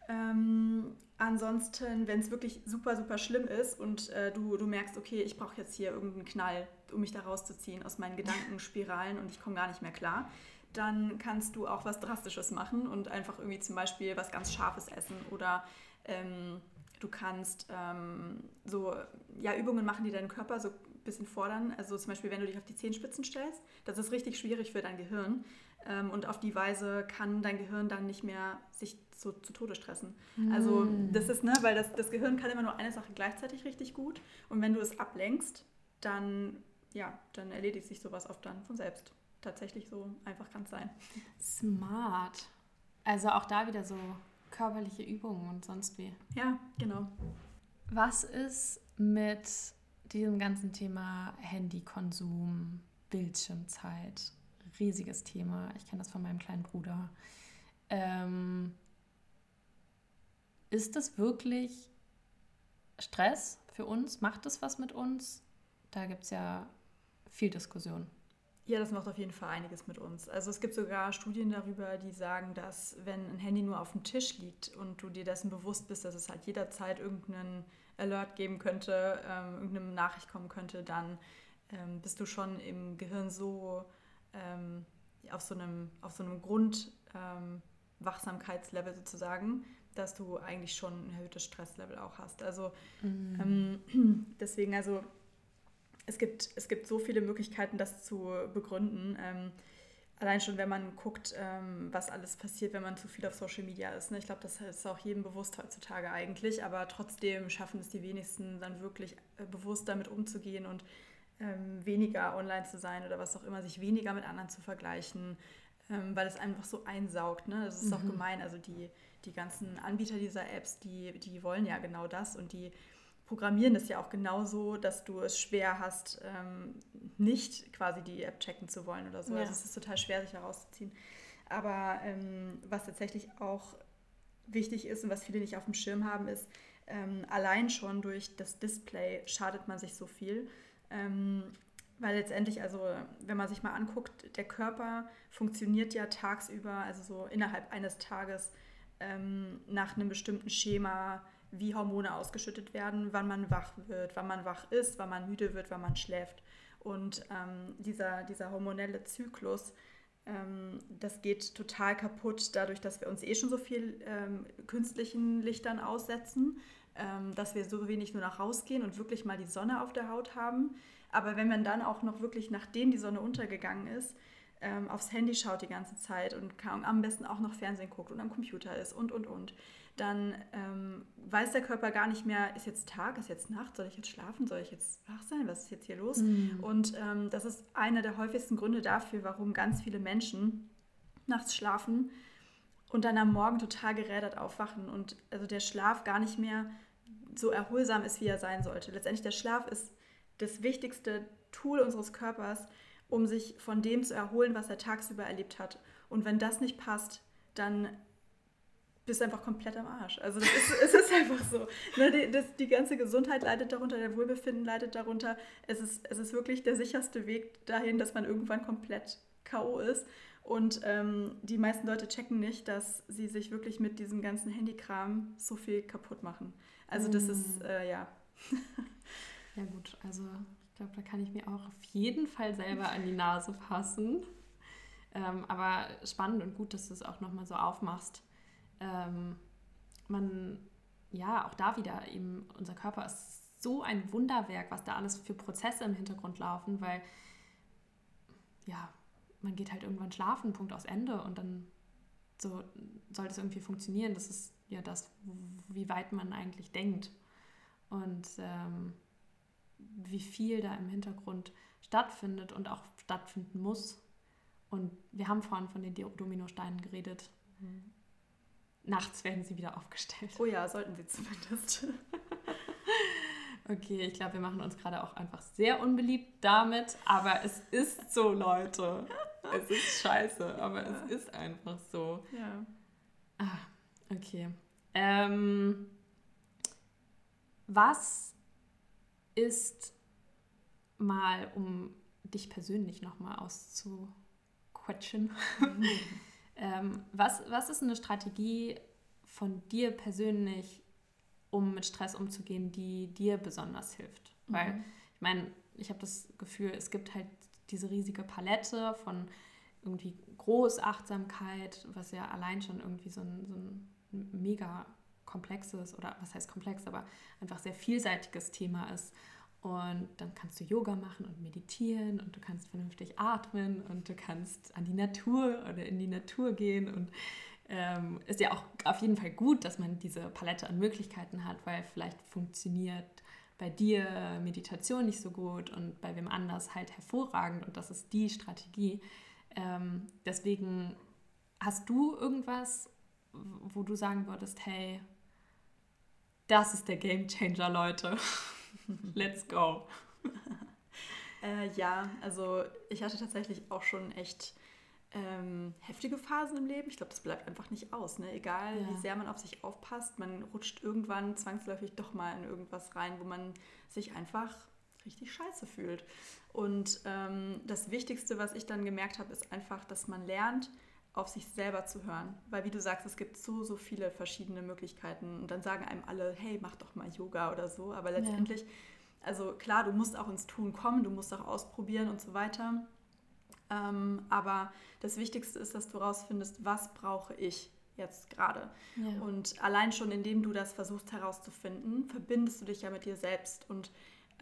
Ähm, 0.09 0.97
ansonsten, 1.19 2.07
wenn 2.07 2.21
es 2.21 2.31
wirklich 2.31 2.61
super, 2.65 2.97
super 2.97 3.19
schlimm 3.19 3.47
ist 3.47 3.79
und 3.79 4.09
äh, 4.11 4.33
du, 4.33 4.57
du 4.57 4.67
merkst, 4.67 4.97
okay, 4.97 5.23
ich 5.23 5.37
brauche 5.37 5.57
jetzt 5.57 5.75
hier 5.75 5.91
irgendeinen 5.91 6.25
Knall, 6.25 6.69
um 6.93 7.01
mich 7.01 7.13
da 7.13 7.21
rauszuziehen 7.21 7.83
aus 7.83 7.99
meinen 7.99 8.17
Gedankenspiralen 8.17 9.19
und 9.19 9.31
ich 9.31 9.41
komme 9.41 9.57
gar 9.57 9.69
nicht 9.69 9.83
mehr 9.83 9.93
klar, 9.93 10.31
dann 10.77 11.19
kannst 11.19 11.57
du 11.57 11.67
auch 11.67 11.85
was 11.85 12.01
Drastisches 12.01 12.51
machen 12.51 12.87
und 12.87 13.09
einfach 13.09 13.39
irgendwie 13.39 13.61
zum 13.61 13.75
Beispiel 13.75 14.17
was 14.17 14.31
ganz 14.31 14.53
Scharfes 14.53 14.89
essen 14.89 15.17
oder 15.31 15.65
ähm, 16.05 16.61
du 17.01 17.09
kannst 17.09 17.67
ähm, 17.71 18.45
so 18.65 18.95
ja, 19.41 19.55
Übungen 19.55 19.85
machen, 19.85 20.05
die 20.05 20.11
deinen 20.11 20.29
Körper 20.29 20.61
so 20.61 20.69
ein 20.69 20.75
bisschen 21.05 21.27
fordern. 21.27 21.75
Also 21.77 21.97
zum 21.97 22.09
Beispiel, 22.09 22.31
wenn 22.31 22.41
du 22.41 22.47
dich 22.47 22.57
auf 22.57 22.65
die 22.65 22.75
Zehenspitzen 22.75 23.25
stellst, 23.25 23.61
das 23.85 23.99
ist 23.99 24.13
richtig 24.13 24.39
schwierig 24.39 24.73
für 24.73 24.83
dein 24.83 24.97
Gehirn. 24.97 25.45
Ähm, 25.89 26.11
und 26.11 26.27
auf 26.27 26.41
die 26.41 26.55
Weise 26.55 27.07
kann 27.07 27.43
dein 27.43 27.59
Gehirn 27.59 27.89
dann 27.89 28.07
nicht 28.07 28.25
mehr 28.25 28.59
sich 28.71 28.99
zu, 29.13 29.33
zu 29.33 29.53
Tode 29.53 29.75
stressen. 29.75 30.15
Mm. 30.37 30.53
Also 30.53 30.87
das 31.13 31.29
ist, 31.29 31.45
ne, 31.45 31.55
weil 31.61 31.75
das, 31.75 31.93
das 31.93 32.11
Gehirn 32.11 32.37
kann 32.37 32.51
immer 32.51 32.63
nur 32.63 32.77
eine 32.77 32.93
Sache 32.93 33.13
gleichzeitig 33.15 33.65
richtig 33.65 33.95
gut. 33.95 34.21
Und 34.49 34.61
wenn 34.63 34.75
du 34.75 34.81
es 34.81 34.99
ablenkst, 34.99 35.65
dann, 36.01 36.63
ja, 36.93 37.19
dann 37.35 37.53
erledigt 37.53 37.87
sich 37.87 38.01
sowas 38.01 38.29
oft 38.29 38.45
dann 38.45 38.63
von 38.65 38.77
selbst. 38.77 39.13
Tatsächlich 39.47 39.89
so 39.89 40.11
einfach 40.25 40.51
kann 40.51 40.65
es 40.65 40.71
sein. 40.71 40.91
Smart. 41.41 42.49
Also 43.05 43.29
auch 43.29 43.45
da 43.45 43.69
wieder 43.69 43.85
so 43.85 43.97
körperliche 44.51 45.05
Übungen 45.05 45.49
und 45.49 45.65
sonst 45.65 45.97
wie. 45.99 46.13
Ja, 46.35 46.59
genau. 46.79 47.07
Was 47.93 48.25
ist 48.25 48.81
mit 48.97 49.49
diesem 50.11 50.41
ganzen 50.41 50.73
Thema 50.73 51.33
Handykonsum, 51.39 52.81
Bildschirmzeit 53.09 54.33
riesiges 54.81 55.23
Thema. 55.23 55.69
Ich 55.77 55.87
kenne 55.87 56.03
das 56.03 56.11
von 56.11 56.23
meinem 56.23 56.41
kleinen 56.41 56.65
Bruder. 56.65 57.09
Ähm, 57.89 58.75
ist 60.71 60.97
das 60.97 61.19
wirklich 61.19 61.89
Stress 62.99 63.61
für 63.75 63.87
uns? 63.87 64.21
Macht 64.23 64.45
es 64.45 64.61
was 64.61 64.79
mit 64.79 64.91
uns? 64.91 65.41
Da 65.93 66.07
gibt 66.07 66.25
es 66.25 66.31
ja 66.31 66.69
viel 67.31 67.51
Diskussion. 67.51 68.09
Ja, 68.67 68.81
das 68.81 68.91
macht 68.91 69.07
auf 69.07 69.17
jeden 69.17 69.31
Fall 69.31 69.51
einiges 69.51 69.87
mit 69.87 69.99
uns. 69.99 70.29
Also 70.29 70.51
es 70.51 70.61
gibt 70.61 70.75
sogar 70.75 71.13
Studien 71.13 71.53
darüber, 71.53 71.97
die 71.99 72.11
sagen, 72.11 72.53
dass 72.53 72.97
wenn 73.05 73.25
ein 73.31 73.39
Handy 73.39 73.63
nur 73.63 73.81
auf 73.81 73.93
dem 73.93 74.03
Tisch 74.03 74.39
liegt 74.39 74.75
und 74.77 75.01
du 75.01 75.09
dir 75.09 75.23
dessen 75.25 75.51
bewusst 75.51 75.87
bist, 75.87 76.05
dass 76.05 76.17
es 76.17 76.29
halt 76.29 76.45
jederzeit 76.47 76.99
irgendeinen 76.99 77.65
Alert 77.97 78.35
geben 78.35 78.59
könnte, 78.59 79.21
ähm, 79.29 79.55
irgendeine 79.55 79.93
Nachricht 79.93 80.29
kommen 80.29 80.49
könnte, 80.49 80.83
dann 80.83 81.17
ähm, 81.71 82.01
bist 82.01 82.19
du 82.19 82.27
schon 82.27 82.59
im 82.59 82.99
Gehirn 82.99 83.31
so 83.31 83.85
ähm, 84.33 84.85
auf 85.31 85.43
so 85.43 85.55
einem, 85.55 85.93
auf 86.01 86.11
so 86.13 86.25
einem 86.25 86.43
Grundwachsamkeitslevel 86.43 88.93
ähm, 88.93 88.99
sozusagen, 88.99 89.65
dass 89.95 90.15
du 90.15 90.39
eigentlich 90.39 90.75
schon 90.75 91.09
ein 91.09 91.13
erhöhtes 91.15 91.45
Stresslevel 91.45 91.99
auch 91.99 92.19
hast. 92.19 92.43
Also 92.43 92.73
mhm. 93.03 93.81
ähm, 93.95 94.27
deswegen, 94.41 94.75
also 94.75 95.05
es 96.07 96.19
gibt, 96.19 96.51
es 96.55 96.69
gibt 96.69 96.87
so 96.87 96.99
viele 96.99 97.21
Möglichkeiten, 97.21 97.79
das 97.79 98.05
zu 98.05 98.31
begründen. 98.55 99.19
Ähm, 99.21 99.53
allein 100.19 100.41
schon, 100.41 100.57
wenn 100.57 100.69
man 100.69 100.97
guckt, 100.97 101.35
ähm, 101.37 101.89
was 101.93 102.11
alles 102.11 102.37
passiert, 102.37 102.73
wenn 102.73 102.83
man 102.83 102.97
zu 102.97 103.09
viel 103.09 103.27
auf 103.27 103.35
Social 103.35 103.65
Media 103.65 103.91
ist. 103.91 104.11
Ne? 104.11 104.19
Ich 104.19 104.27
glaube, 104.27 104.41
das 104.43 104.61
ist 104.61 104.87
auch 104.87 104.99
jedem 104.99 105.23
bewusst 105.23 105.59
heutzutage 105.59 106.11
eigentlich, 106.11 106.65
aber 106.65 106.89
trotzdem 106.89 107.51
schaffen 107.51 107.81
es 107.81 107.91
die 107.91 108.03
wenigsten 108.03 108.61
dann 108.61 108.81
wirklich 108.81 109.17
äh, 109.37 109.45
bewusst 109.51 109.89
damit 109.89 110.09
umzugehen 110.09 110.65
und 110.67 110.83
ähm, 111.39 111.85
weniger 111.85 112.37
online 112.37 112.65
zu 112.65 112.79
sein 112.79 113.05
oder 113.05 113.19
was 113.19 113.37
auch 113.37 113.45
immer, 113.45 113.63
sich 113.63 113.81
weniger 113.81 114.15
mit 114.15 114.25
anderen 114.25 114.49
zu 114.49 114.63
vergleichen, 114.63 115.37
ähm, 115.91 116.17
weil 116.17 116.27
es 116.27 116.39
einfach 116.39 116.65
so 116.65 116.85
einsaugt. 116.85 117.49
Ne? 117.49 117.65
Das 117.67 117.83
ist 117.83 117.89
mhm. 117.89 117.95
auch 117.95 118.07
gemein. 118.07 118.41
Also 118.41 118.57
die, 118.57 118.91
die 119.27 119.33
ganzen 119.33 119.79
Anbieter 119.81 120.17
dieser 120.17 120.51
Apps, 120.51 120.79
die, 120.79 121.19
die 121.19 121.43
wollen 121.43 121.67
ja 121.67 121.79
genau 121.79 122.07
das 122.07 122.37
und 122.37 122.53
die 122.53 122.73
programmieren 123.27 123.75
das 123.75 123.89
ja 123.89 124.01
auch 124.01 124.09
genauso, 124.09 124.77
dass 124.77 125.05
du 125.05 125.21
es 125.21 125.39
schwer 125.39 125.79
hast, 125.79 126.21
ähm, 126.25 126.77
nicht 127.19 127.73
quasi 127.73 128.03
die 128.03 128.23
App 128.23 128.41
checken 128.41 128.69
zu 128.69 128.87
wollen 128.87 129.09
oder 129.09 129.23
so. 129.23 129.35
Ja. 129.35 129.41
Also 129.41 129.53
es 129.53 129.65
ist 129.65 129.75
total 129.75 129.99
schwer, 129.99 130.23
sich 130.23 130.33
herauszuziehen. 130.33 130.93
Aber 131.49 132.01
ähm, 132.03 132.59
was 132.69 132.87
tatsächlich 132.87 133.29
auch 133.41 133.77
wichtig 134.47 134.87
ist 134.87 135.05
und 135.05 135.11
was 135.11 135.25
viele 135.25 135.41
nicht 135.41 135.57
auf 135.57 135.65
dem 135.65 135.75
Schirm 135.75 136.05
haben, 136.05 136.29
ist, 136.29 136.49
ähm, 136.87 137.27
allein 137.29 137.69
schon 137.69 138.01
durch 138.01 138.37
das 138.37 138.59
Display 138.59 139.23
schadet 139.27 139.67
man 139.67 139.79
sich 139.79 139.95
so 139.95 140.07
viel. 140.07 140.49
Ähm, 140.91 141.43
weil 141.99 142.17
letztendlich, 142.17 142.61
also 142.63 142.81
wenn 143.21 143.37
man 143.37 143.49
sich 143.49 143.63
mal 143.63 143.73
anguckt, 143.73 144.37
der 144.37 144.45
Körper 144.45 145.09
funktioniert 145.31 145.95
ja 145.95 146.07
tagsüber, 146.07 146.73
also 146.73 147.03
so 147.03 147.27
innerhalb 147.27 147.73
eines 147.73 147.99
Tages 147.99 148.53
ähm, 149.01 149.61
nach 149.67 149.97
einem 149.97 150.09
bestimmten 150.09 150.51
Schema, 150.51 151.25
wie 151.51 151.75
Hormone 151.75 152.15
ausgeschüttet 152.15 152.75
werden, 152.75 153.09
wann 153.13 153.29
man 153.29 153.51
wach 153.51 153.73
wird, 153.87 154.17
wann 154.17 154.27
man 154.27 154.45
wach 154.45 154.71
ist, 154.71 154.99
wann 154.99 155.11
man 155.11 155.29
müde 155.29 155.55
wird, 155.55 155.71
wann 155.71 155.81
man 155.81 155.97
schläft. 155.97 156.43
Und 156.81 157.23
ähm, 157.31 157.75
dieser, 157.79 158.23
dieser 158.25 158.51
hormonelle 158.51 159.05
Zyklus, 159.05 159.73
ähm, 160.27 160.81
das 160.89 161.23
geht 161.23 161.55
total 161.55 161.97
kaputt 161.97 162.55
dadurch, 162.55 162.81
dass 162.81 163.01
wir 163.01 163.09
uns 163.09 163.23
eh 163.23 163.35
schon 163.35 163.49
so 163.49 163.59
viel 163.59 164.01
ähm, 164.07 164.47
künstlichen 164.67 165.43
Lichtern 165.43 165.79
aussetzen, 165.79 166.61
ähm, 166.97 167.35
dass 167.35 167.55
wir 167.55 167.65
so 167.65 167.89
wenig 167.89 168.13
nur 168.13 168.23
nach 168.23 168.39
rausgehen 168.39 168.83
und 168.83 168.99
wirklich 168.99 169.25
mal 169.25 169.37
die 169.37 169.47
Sonne 169.47 169.83
auf 169.83 169.93
der 169.93 170.09
Haut 170.09 170.35
haben. 170.35 170.77
Aber 171.11 171.37
wenn 171.37 171.49
man 171.49 171.65
dann 171.65 171.83
auch 171.83 172.03
noch 172.03 172.21
wirklich, 172.21 172.51
nachdem 172.51 172.91
die 172.91 172.99
Sonne 172.99 173.21
untergegangen 173.21 173.87
ist, 173.87 174.15
ähm, 174.61 174.89
aufs 174.89 175.13
Handy 175.13 175.35
schaut 175.35 175.63
die 175.63 175.67
ganze 175.67 175.97
Zeit 175.97 176.35
und 176.35 176.53
am 176.67 177.03
besten 177.03 177.27
auch 177.27 177.39
noch 177.39 177.53
Fernsehen 177.53 177.91
guckt 177.91 178.11
und 178.11 178.21
am 178.21 178.31
Computer 178.31 178.77
ist 178.77 178.93
und, 178.93 179.13
und, 179.13 179.27
und, 179.27 179.55
dann 179.97 180.35
ähm, 180.53 181.07
weiß 181.31 181.53
der 181.53 181.63
Körper 181.63 181.91
gar 181.91 182.07
nicht 182.07 182.27
mehr, 182.27 182.55
ist 182.55 182.67
jetzt 182.67 182.89
Tag, 182.89 183.19
ist 183.19 183.29
jetzt 183.29 183.51
Nacht, 183.51 183.77
soll 183.77 183.87
ich 183.87 183.97
jetzt 183.97 184.11
schlafen, 184.11 184.47
soll 184.47 184.61
ich 184.61 184.71
jetzt 184.71 185.01
wach 185.09 185.23
sein, 185.23 185.47
was 185.47 185.65
ist 185.65 185.71
jetzt 185.71 185.87
hier 185.87 185.97
los? 185.97 186.19
Mhm. 186.19 186.59
Und 186.61 186.93
ähm, 187.01 187.31
das 187.31 187.45
ist 187.45 187.65
einer 187.75 188.03
der 188.03 188.17
häufigsten 188.17 188.57
Gründe 188.57 188.83
dafür, 188.83 189.25
warum 189.25 189.53
ganz 189.53 189.83
viele 189.83 189.99
Menschen 189.99 190.71
nachts 191.27 191.57
schlafen 191.57 192.11
und 192.91 193.05
dann 193.05 193.19
am 193.19 193.33
Morgen 193.33 193.59
total 193.59 193.95
gerädert 193.95 194.39
aufwachen 194.39 194.89
und 194.89 195.17
also 195.31 195.47
der 195.47 195.61
Schlaf 195.61 196.05
gar 196.05 196.21
nicht 196.21 196.39
mehr 196.39 196.67
so 197.35 197.51
erholsam 197.51 198.05
ist, 198.05 198.21
wie 198.21 198.27
er 198.27 198.39
sein 198.39 198.63
sollte. 198.63 198.93
Letztendlich 198.93 199.23
der 199.23 199.31
Schlaf 199.31 199.67
ist 199.69 199.93
das 200.39 200.63
wichtigste 200.63 201.27
Tool 201.53 201.81
unseres 201.81 202.13
Körpers, 202.13 202.67
um 203.09 203.27
sich 203.27 203.57
von 203.59 203.83
dem 203.83 204.03
zu 204.03 204.15
erholen, 204.15 204.55
was 204.55 204.69
er 204.69 204.79
tagsüber 204.79 205.25
erlebt 205.25 205.59
hat. 205.59 205.79
Und 206.09 206.25
wenn 206.25 206.39
das 206.39 206.61
nicht 206.61 206.79
passt, 206.79 207.23
dann 207.55 207.89
bist 209.07 209.23
einfach 209.23 209.43
komplett 209.43 209.77
am 209.77 209.87
Arsch. 209.87 210.19
Also 210.19 210.41
ist, 210.41 210.51
es 210.85 210.95
ist 210.95 211.13
einfach 211.13 211.43
so. 211.51 211.67
Ne, 211.97 212.11
die, 212.11 212.31
das, 212.31 212.45
die 212.57 212.67
ganze 212.67 212.97
Gesundheit 212.97 213.43
leidet 213.43 213.73
darunter, 213.73 213.97
der 213.97 214.17
Wohlbefinden 214.17 214.65
leidet 214.65 214.95
darunter. 214.95 215.39
Es 215.67 215.81
ist, 215.81 216.05
es 216.11 216.19
ist 216.19 216.33
wirklich 216.33 216.65
der 216.65 216.77
sicherste 216.77 217.27
Weg 217.27 217.65
dahin, 217.67 217.99
dass 217.99 218.15
man 218.15 218.25
irgendwann 218.25 218.65
komplett 218.65 219.19
K.O. 219.45 219.79
ist. 219.79 220.07
Und 220.43 220.81
ähm, 220.85 221.37
die 221.43 221.59
meisten 221.59 221.87
Leute 221.87 222.07
checken 222.07 222.39
nicht, 222.39 222.69
dass 222.69 223.03
sie 223.09 223.27
sich 223.27 223.51
wirklich 223.51 223.81
mit 223.81 223.99
diesem 223.99 224.23
ganzen 224.23 224.53
Handykram 224.53 225.35
so 225.39 225.57
viel 225.57 225.83
kaputt 225.83 226.23
machen. 226.23 226.53
Also 226.87 227.11
das 227.11 227.25
ist, 227.25 227.59
mm. 227.59 227.63
äh, 227.63 227.91
ja. 227.91 228.07
ja 229.57 229.65
gut, 229.65 229.97
also 230.05 230.23
ich 230.71 230.77
glaube, 230.77 230.93
da 230.95 231.03
kann 231.03 231.21
ich 231.21 231.33
mir 231.33 231.49
auch 231.49 231.67
auf 231.67 231.83
jeden 231.93 232.29
Fall 232.29 232.55
selber 232.55 232.91
an 232.91 233.05
die 233.05 233.13
Nase 233.13 233.55
fassen. 233.69 234.23
Ähm, 235.15 235.45
aber 235.49 235.89
spannend 236.05 236.43
und 236.43 236.55
gut, 236.57 236.75
dass 236.75 236.89
du 236.89 236.95
es 236.95 237.03
auch 237.03 237.21
nochmal 237.21 237.47
so 237.47 237.55
aufmachst. 237.55 238.23
Ähm, 238.81 239.37
man, 240.09 240.59
ja, 241.11 241.47
auch 241.47 241.55
da 241.55 241.77
wieder 241.77 242.07
eben, 242.09 242.49
unser 242.57 242.75
Körper 242.75 243.07
ist 243.07 243.63
so 243.63 243.83
ein 243.83 244.13
Wunderwerk, 244.13 244.71
was 244.71 244.85
da 244.85 244.95
alles 244.95 245.17
für 245.17 245.35
Prozesse 245.35 245.85
im 245.85 245.95
Hintergrund 245.95 246.39
laufen, 246.39 246.81
weil, 246.81 247.03
ja, 248.67 248.89
man 249.43 249.57
geht 249.57 249.73
halt 249.73 249.83
irgendwann 249.83 250.13
schlafen, 250.13 250.53
Punkt 250.53 250.73
aus 250.73 250.85
Ende 250.85 251.23
und 251.23 251.39
dann 251.39 251.67
so 252.39 252.63
soll 253.11 253.29
das 253.29 253.39
irgendwie 253.39 253.61
funktionieren. 253.61 254.15
Das 254.15 254.29
ist 254.29 254.53
ja 254.69 254.83
das, 254.83 255.11
wie 255.69 255.89
weit 255.89 256.13
man 256.13 256.33
eigentlich 256.33 256.73
denkt 256.73 257.11
und 257.89 258.29
ähm, 258.39 258.93
wie 259.79 260.21
viel 260.21 260.61
da 260.61 260.75
im 260.75 260.89
Hintergrund 260.89 261.53
stattfindet 261.81 262.53
und 262.53 262.69
auch 262.69 262.83
stattfinden 262.99 263.61
muss. 263.61 264.03
Und 264.71 264.91
wir 265.13 265.29
haben 265.29 265.43
vorhin 265.43 265.69
von 265.69 265.83
den 265.83 265.95
Dominosteinen 265.95 266.81
geredet. 266.81 267.31
Mhm. 267.61 267.93
Nachts 268.87 269.25
werden 269.25 269.45
sie 269.45 269.57
wieder 269.57 269.77
aufgestellt. 269.77 270.33
Oh 270.39 270.45
ja, 270.45 270.69
sollten 270.69 270.95
sie 270.95 271.07
zumindest. 271.07 271.87
okay, 273.69 274.03
ich 274.03 274.15
glaube, 274.15 274.35
wir 274.35 274.41
machen 274.41 274.61
uns 274.61 274.77
gerade 274.77 275.03
auch 275.03 275.17
einfach 275.17 275.43
sehr 275.43 275.81
unbeliebt 275.81 276.45
damit, 276.45 276.97
aber 277.05 277.45
es 277.45 277.63
ist 277.73 278.13
so, 278.15 278.33
Leute. 278.33 279.07
Es 279.53 279.71
ist 279.71 280.01
scheiße, 280.03 280.61
aber 280.61 280.85
ja. 280.85 281.05
es 281.05 281.11
ist 281.11 281.35
einfach 281.35 281.79
so. 281.91 282.25
Ja. 282.37 282.65
Ah, 283.39 283.59
okay. 284.11 284.51
Ähm, 284.95 285.87
was 287.67 288.35
ist 289.35 289.93
mal, 290.99 291.51
um 291.55 291.95
dich 292.25 292.51
persönlich 292.51 293.03
nochmal 293.03 293.37
auszuquetschen, 293.37 295.33
mhm. 295.61 295.85
ähm, 296.57 297.05
was, 297.13 297.43
was 297.49 297.71
ist 297.71 297.83
eine 297.83 297.97
Strategie 297.97 298.77
von 299.25 299.63
dir 299.69 299.91
persönlich, 299.91 300.83
um 301.51 301.75
mit 301.75 301.87
Stress 301.87 302.15
umzugehen, 302.15 302.73
die 302.73 303.09
dir 303.09 303.37
besonders 303.37 303.95
hilft? 303.95 304.35
Mhm. 304.47 304.55
Weil 304.55 304.85
ich 305.15 305.21
meine, 305.21 305.51
ich 305.75 305.91
habe 305.91 306.01
das 306.01 306.29
Gefühl, 306.39 306.73
es 306.77 306.91
gibt 306.91 307.15
halt 307.15 307.27
diese 307.71 307.91
riesige 307.91 308.23
Palette 308.23 308.95
von 309.05 309.27
irgendwie 309.83 310.17
Großachtsamkeit, 310.39 311.87
was 311.93 312.11
ja 312.13 312.29
allein 312.29 312.63
schon 312.63 312.81
irgendwie 312.81 313.09
so 313.09 313.21
ein, 313.21 313.47
so 313.47 313.55
ein 313.55 314.31
mega 314.33 314.87
komplexes 315.25 315.97
oder 315.97 316.17
was 316.21 316.35
heißt 316.35 316.51
komplex, 316.51 316.87
aber 316.87 317.05
einfach 317.41 317.59
sehr 317.59 317.75
vielseitiges 317.75 318.51
Thema 318.51 318.91
ist. 318.93 319.13
Und 319.67 320.09
dann 320.19 320.33
kannst 320.35 320.61
du 320.61 320.65
Yoga 320.65 320.95
machen 320.95 321.27
und 321.27 321.43
meditieren 321.43 322.21
und 322.21 322.37
du 322.37 322.41
kannst 322.41 322.69
vernünftig 322.69 323.19
atmen 323.19 323.83
und 323.89 324.09
du 324.09 324.15
kannst 324.15 324.77
an 324.77 324.85
die 324.85 324.95
Natur 324.95 325.59
oder 325.69 325.85
in 325.85 325.99
die 325.99 326.07
Natur 326.07 326.53
gehen. 326.53 326.93
Und 326.93 327.09
ähm, 327.69 328.21
ist 328.27 328.39
ja 328.39 328.53
auch 328.53 328.63
auf 328.85 329.03
jeden 329.03 329.17
Fall 329.17 329.31
gut, 329.31 329.65
dass 329.65 329.81
man 329.81 329.99
diese 329.99 330.29
Palette 330.29 330.69
an 330.69 330.79
Möglichkeiten 330.79 331.45
hat, 331.45 331.57
weil 331.65 331.83
vielleicht 331.93 332.23
funktioniert 332.23 333.05
bei 333.59 333.69
dir 333.69 334.39
Meditation 334.43 335.07
nicht 335.07 335.21
so 335.21 335.31
gut 335.31 335.71
und 335.71 336.01
bei 336.01 336.15
wem 336.15 336.29
anders 336.29 336.75
halt 336.75 336.93
hervorragend 336.93 337.67
und 337.67 337.77
das 337.77 337.91
ist 337.91 338.13
die 338.13 338.31
Strategie. 338.31 339.01
Ähm, 339.57 340.07
deswegen 340.25 340.95
hast 341.59 341.89
du 341.89 342.15
irgendwas, 342.17 342.89
wo 343.33 343.83
du 343.83 343.97
sagen 343.97 344.27
würdest, 344.27 344.65
hey, 344.65 345.01
das 346.47 346.75
ist 346.75 346.87
der 346.87 346.99
Game 346.99 347.27
Changer, 347.27 347.69
Leute. 347.69 348.17
Let's 349.15 349.47
go. 349.49 349.87
äh, 351.43 351.69
ja, 351.73 352.11
also 352.21 352.65
ich 352.89 353.03
hatte 353.03 353.19
tatsächlich 353.19 353.63
auch 353.71 353.83
schon 353.83 354.13
echt 354.13 354.55
ähm, 355.13 355.75
heftige 355.81 356.19
Phasen 356.19 356.59
im 356.59 356.67
Leben. 356.67 356.89
Ich 356.89 356.97
glaube, 356.97 357.11
das 357.11 357.21
bleibt 357.21 357.47
einfach 357.47 357.71
nicht 357.71 357.93
aus. 357.93 358.19
Ne? 358.19 358.33
Egal, 358.33 358.81
ja. 358.81 358.89
wie 358.91 358.97
sehr 358.97 359.17
man 359.17 359.29
auf 359.29 359.39
sich 359.39 359.63
aufpasst, 359.65 360.19
man 360.19 360.43
rutscht 360.55 360.83
irgendwann 360.83 361.37
zwangsläufig 361.37 361.95
doch 361.95 362.13
mal 362.13 362.37
in 362.39 362.45
irgendwas 362.45 362.95
rein, 362.95 363.19
wo 363.19 363.25
man 363.25 363.55
sich 363.89 364.15
einfach 364.15 364.55
richtig 365.05 365.33
scheiße 365.33 365.67
fühlt. 365.67 366.05
Und 366.53 367.01
ähm, 367.05 367.61
das 367.67 367.91
Wichtigste, 367.91 368.39
was 368.39 368.55
ich 368.55 368.67
dann 368.67 368.85
gemerkt 368.85 369.19
habe, 369.19 369.33
ist 369.33 369.53
einfach, 369.53 369.85
dass 369.85 370.09
man 370.09 370.27
lernt, 370.27 370.71
auf 371.17 371.29
sich 371.29 371.47
selber 371.49 371.87
zu 371.87 372.05
hören. 372.05 372.35
Weil 372.51 372.65
wie 372.65 372.71
du 372.71 372.81
sagst, 372.81 373.07
es 373.07 373.17
gibt 373.17 373.39
so, 373.39 373.65
so 373.65 373.77
viele 373.77 374.11
verschiedene 374.11 374.63
Möglichkeiten. 374.63 375.41
Und 375.41 375.51
dann 375.51 375.63
sagen 375.63 375.85
einem 375.85 376.05
alle, 376.07 376.33
hey, 376.39 376.59
mach 376.61 376.77
doch 376.77 376.95
mal 376.95 377.09
Yoga 377.09 377.53
oder 377.53 377.69
so. 377.69 377.93
Aber 377.95 378.11
letztendlich, 378.11 378.61
ja. 378.61 378.67
also 379.23 379.55
klar, 379.55 379.83
du 379.83 379.93
musst 379.93 380.17
auch 380.17 380.29
ins 380.29 380.47
Tun 380.47 380.75
kommen, 380.75 381.03
du 381.03 381.11
musst 381.11 381.33
auch 381.33 381.47
ausprobieren 381.47 382.09
und 382.11 382.21
so 382.21 382.35
weiter. 382.35 382.87
Ähm, 383.71 384.27
aber 384.29 384.71
das 385.01 385.17
Wichtigste 385.17 385.59
ist, 385.59 385.75
dass 385.75 385.89
du 385.89 385.99
rausfindest, 385.99 386.65
was 386.65 386.93
brauche 386.93 387.35
ich 387.35 387.73
jetzt 387.97 388.29
gerade. 388.29 388.71
Ja. 388.97 389.23
Und 389.23 389.55
allein 389.63 389.93
schon, 389.93 390.11
indem 390.11 390.43
du 390.43 390.53
das 390.53 390.75
versuchst 390.75 391.13
herauszufinden, 391.13 392.05
verbindest 392.05 392.61
du 392.61 392.67
dich 392.67 392.83
ja 392.83 392.91
mit 392.91 393.07
dir 393.07 393.17
selbst. 393.17 393.69
Und 393.71 393.91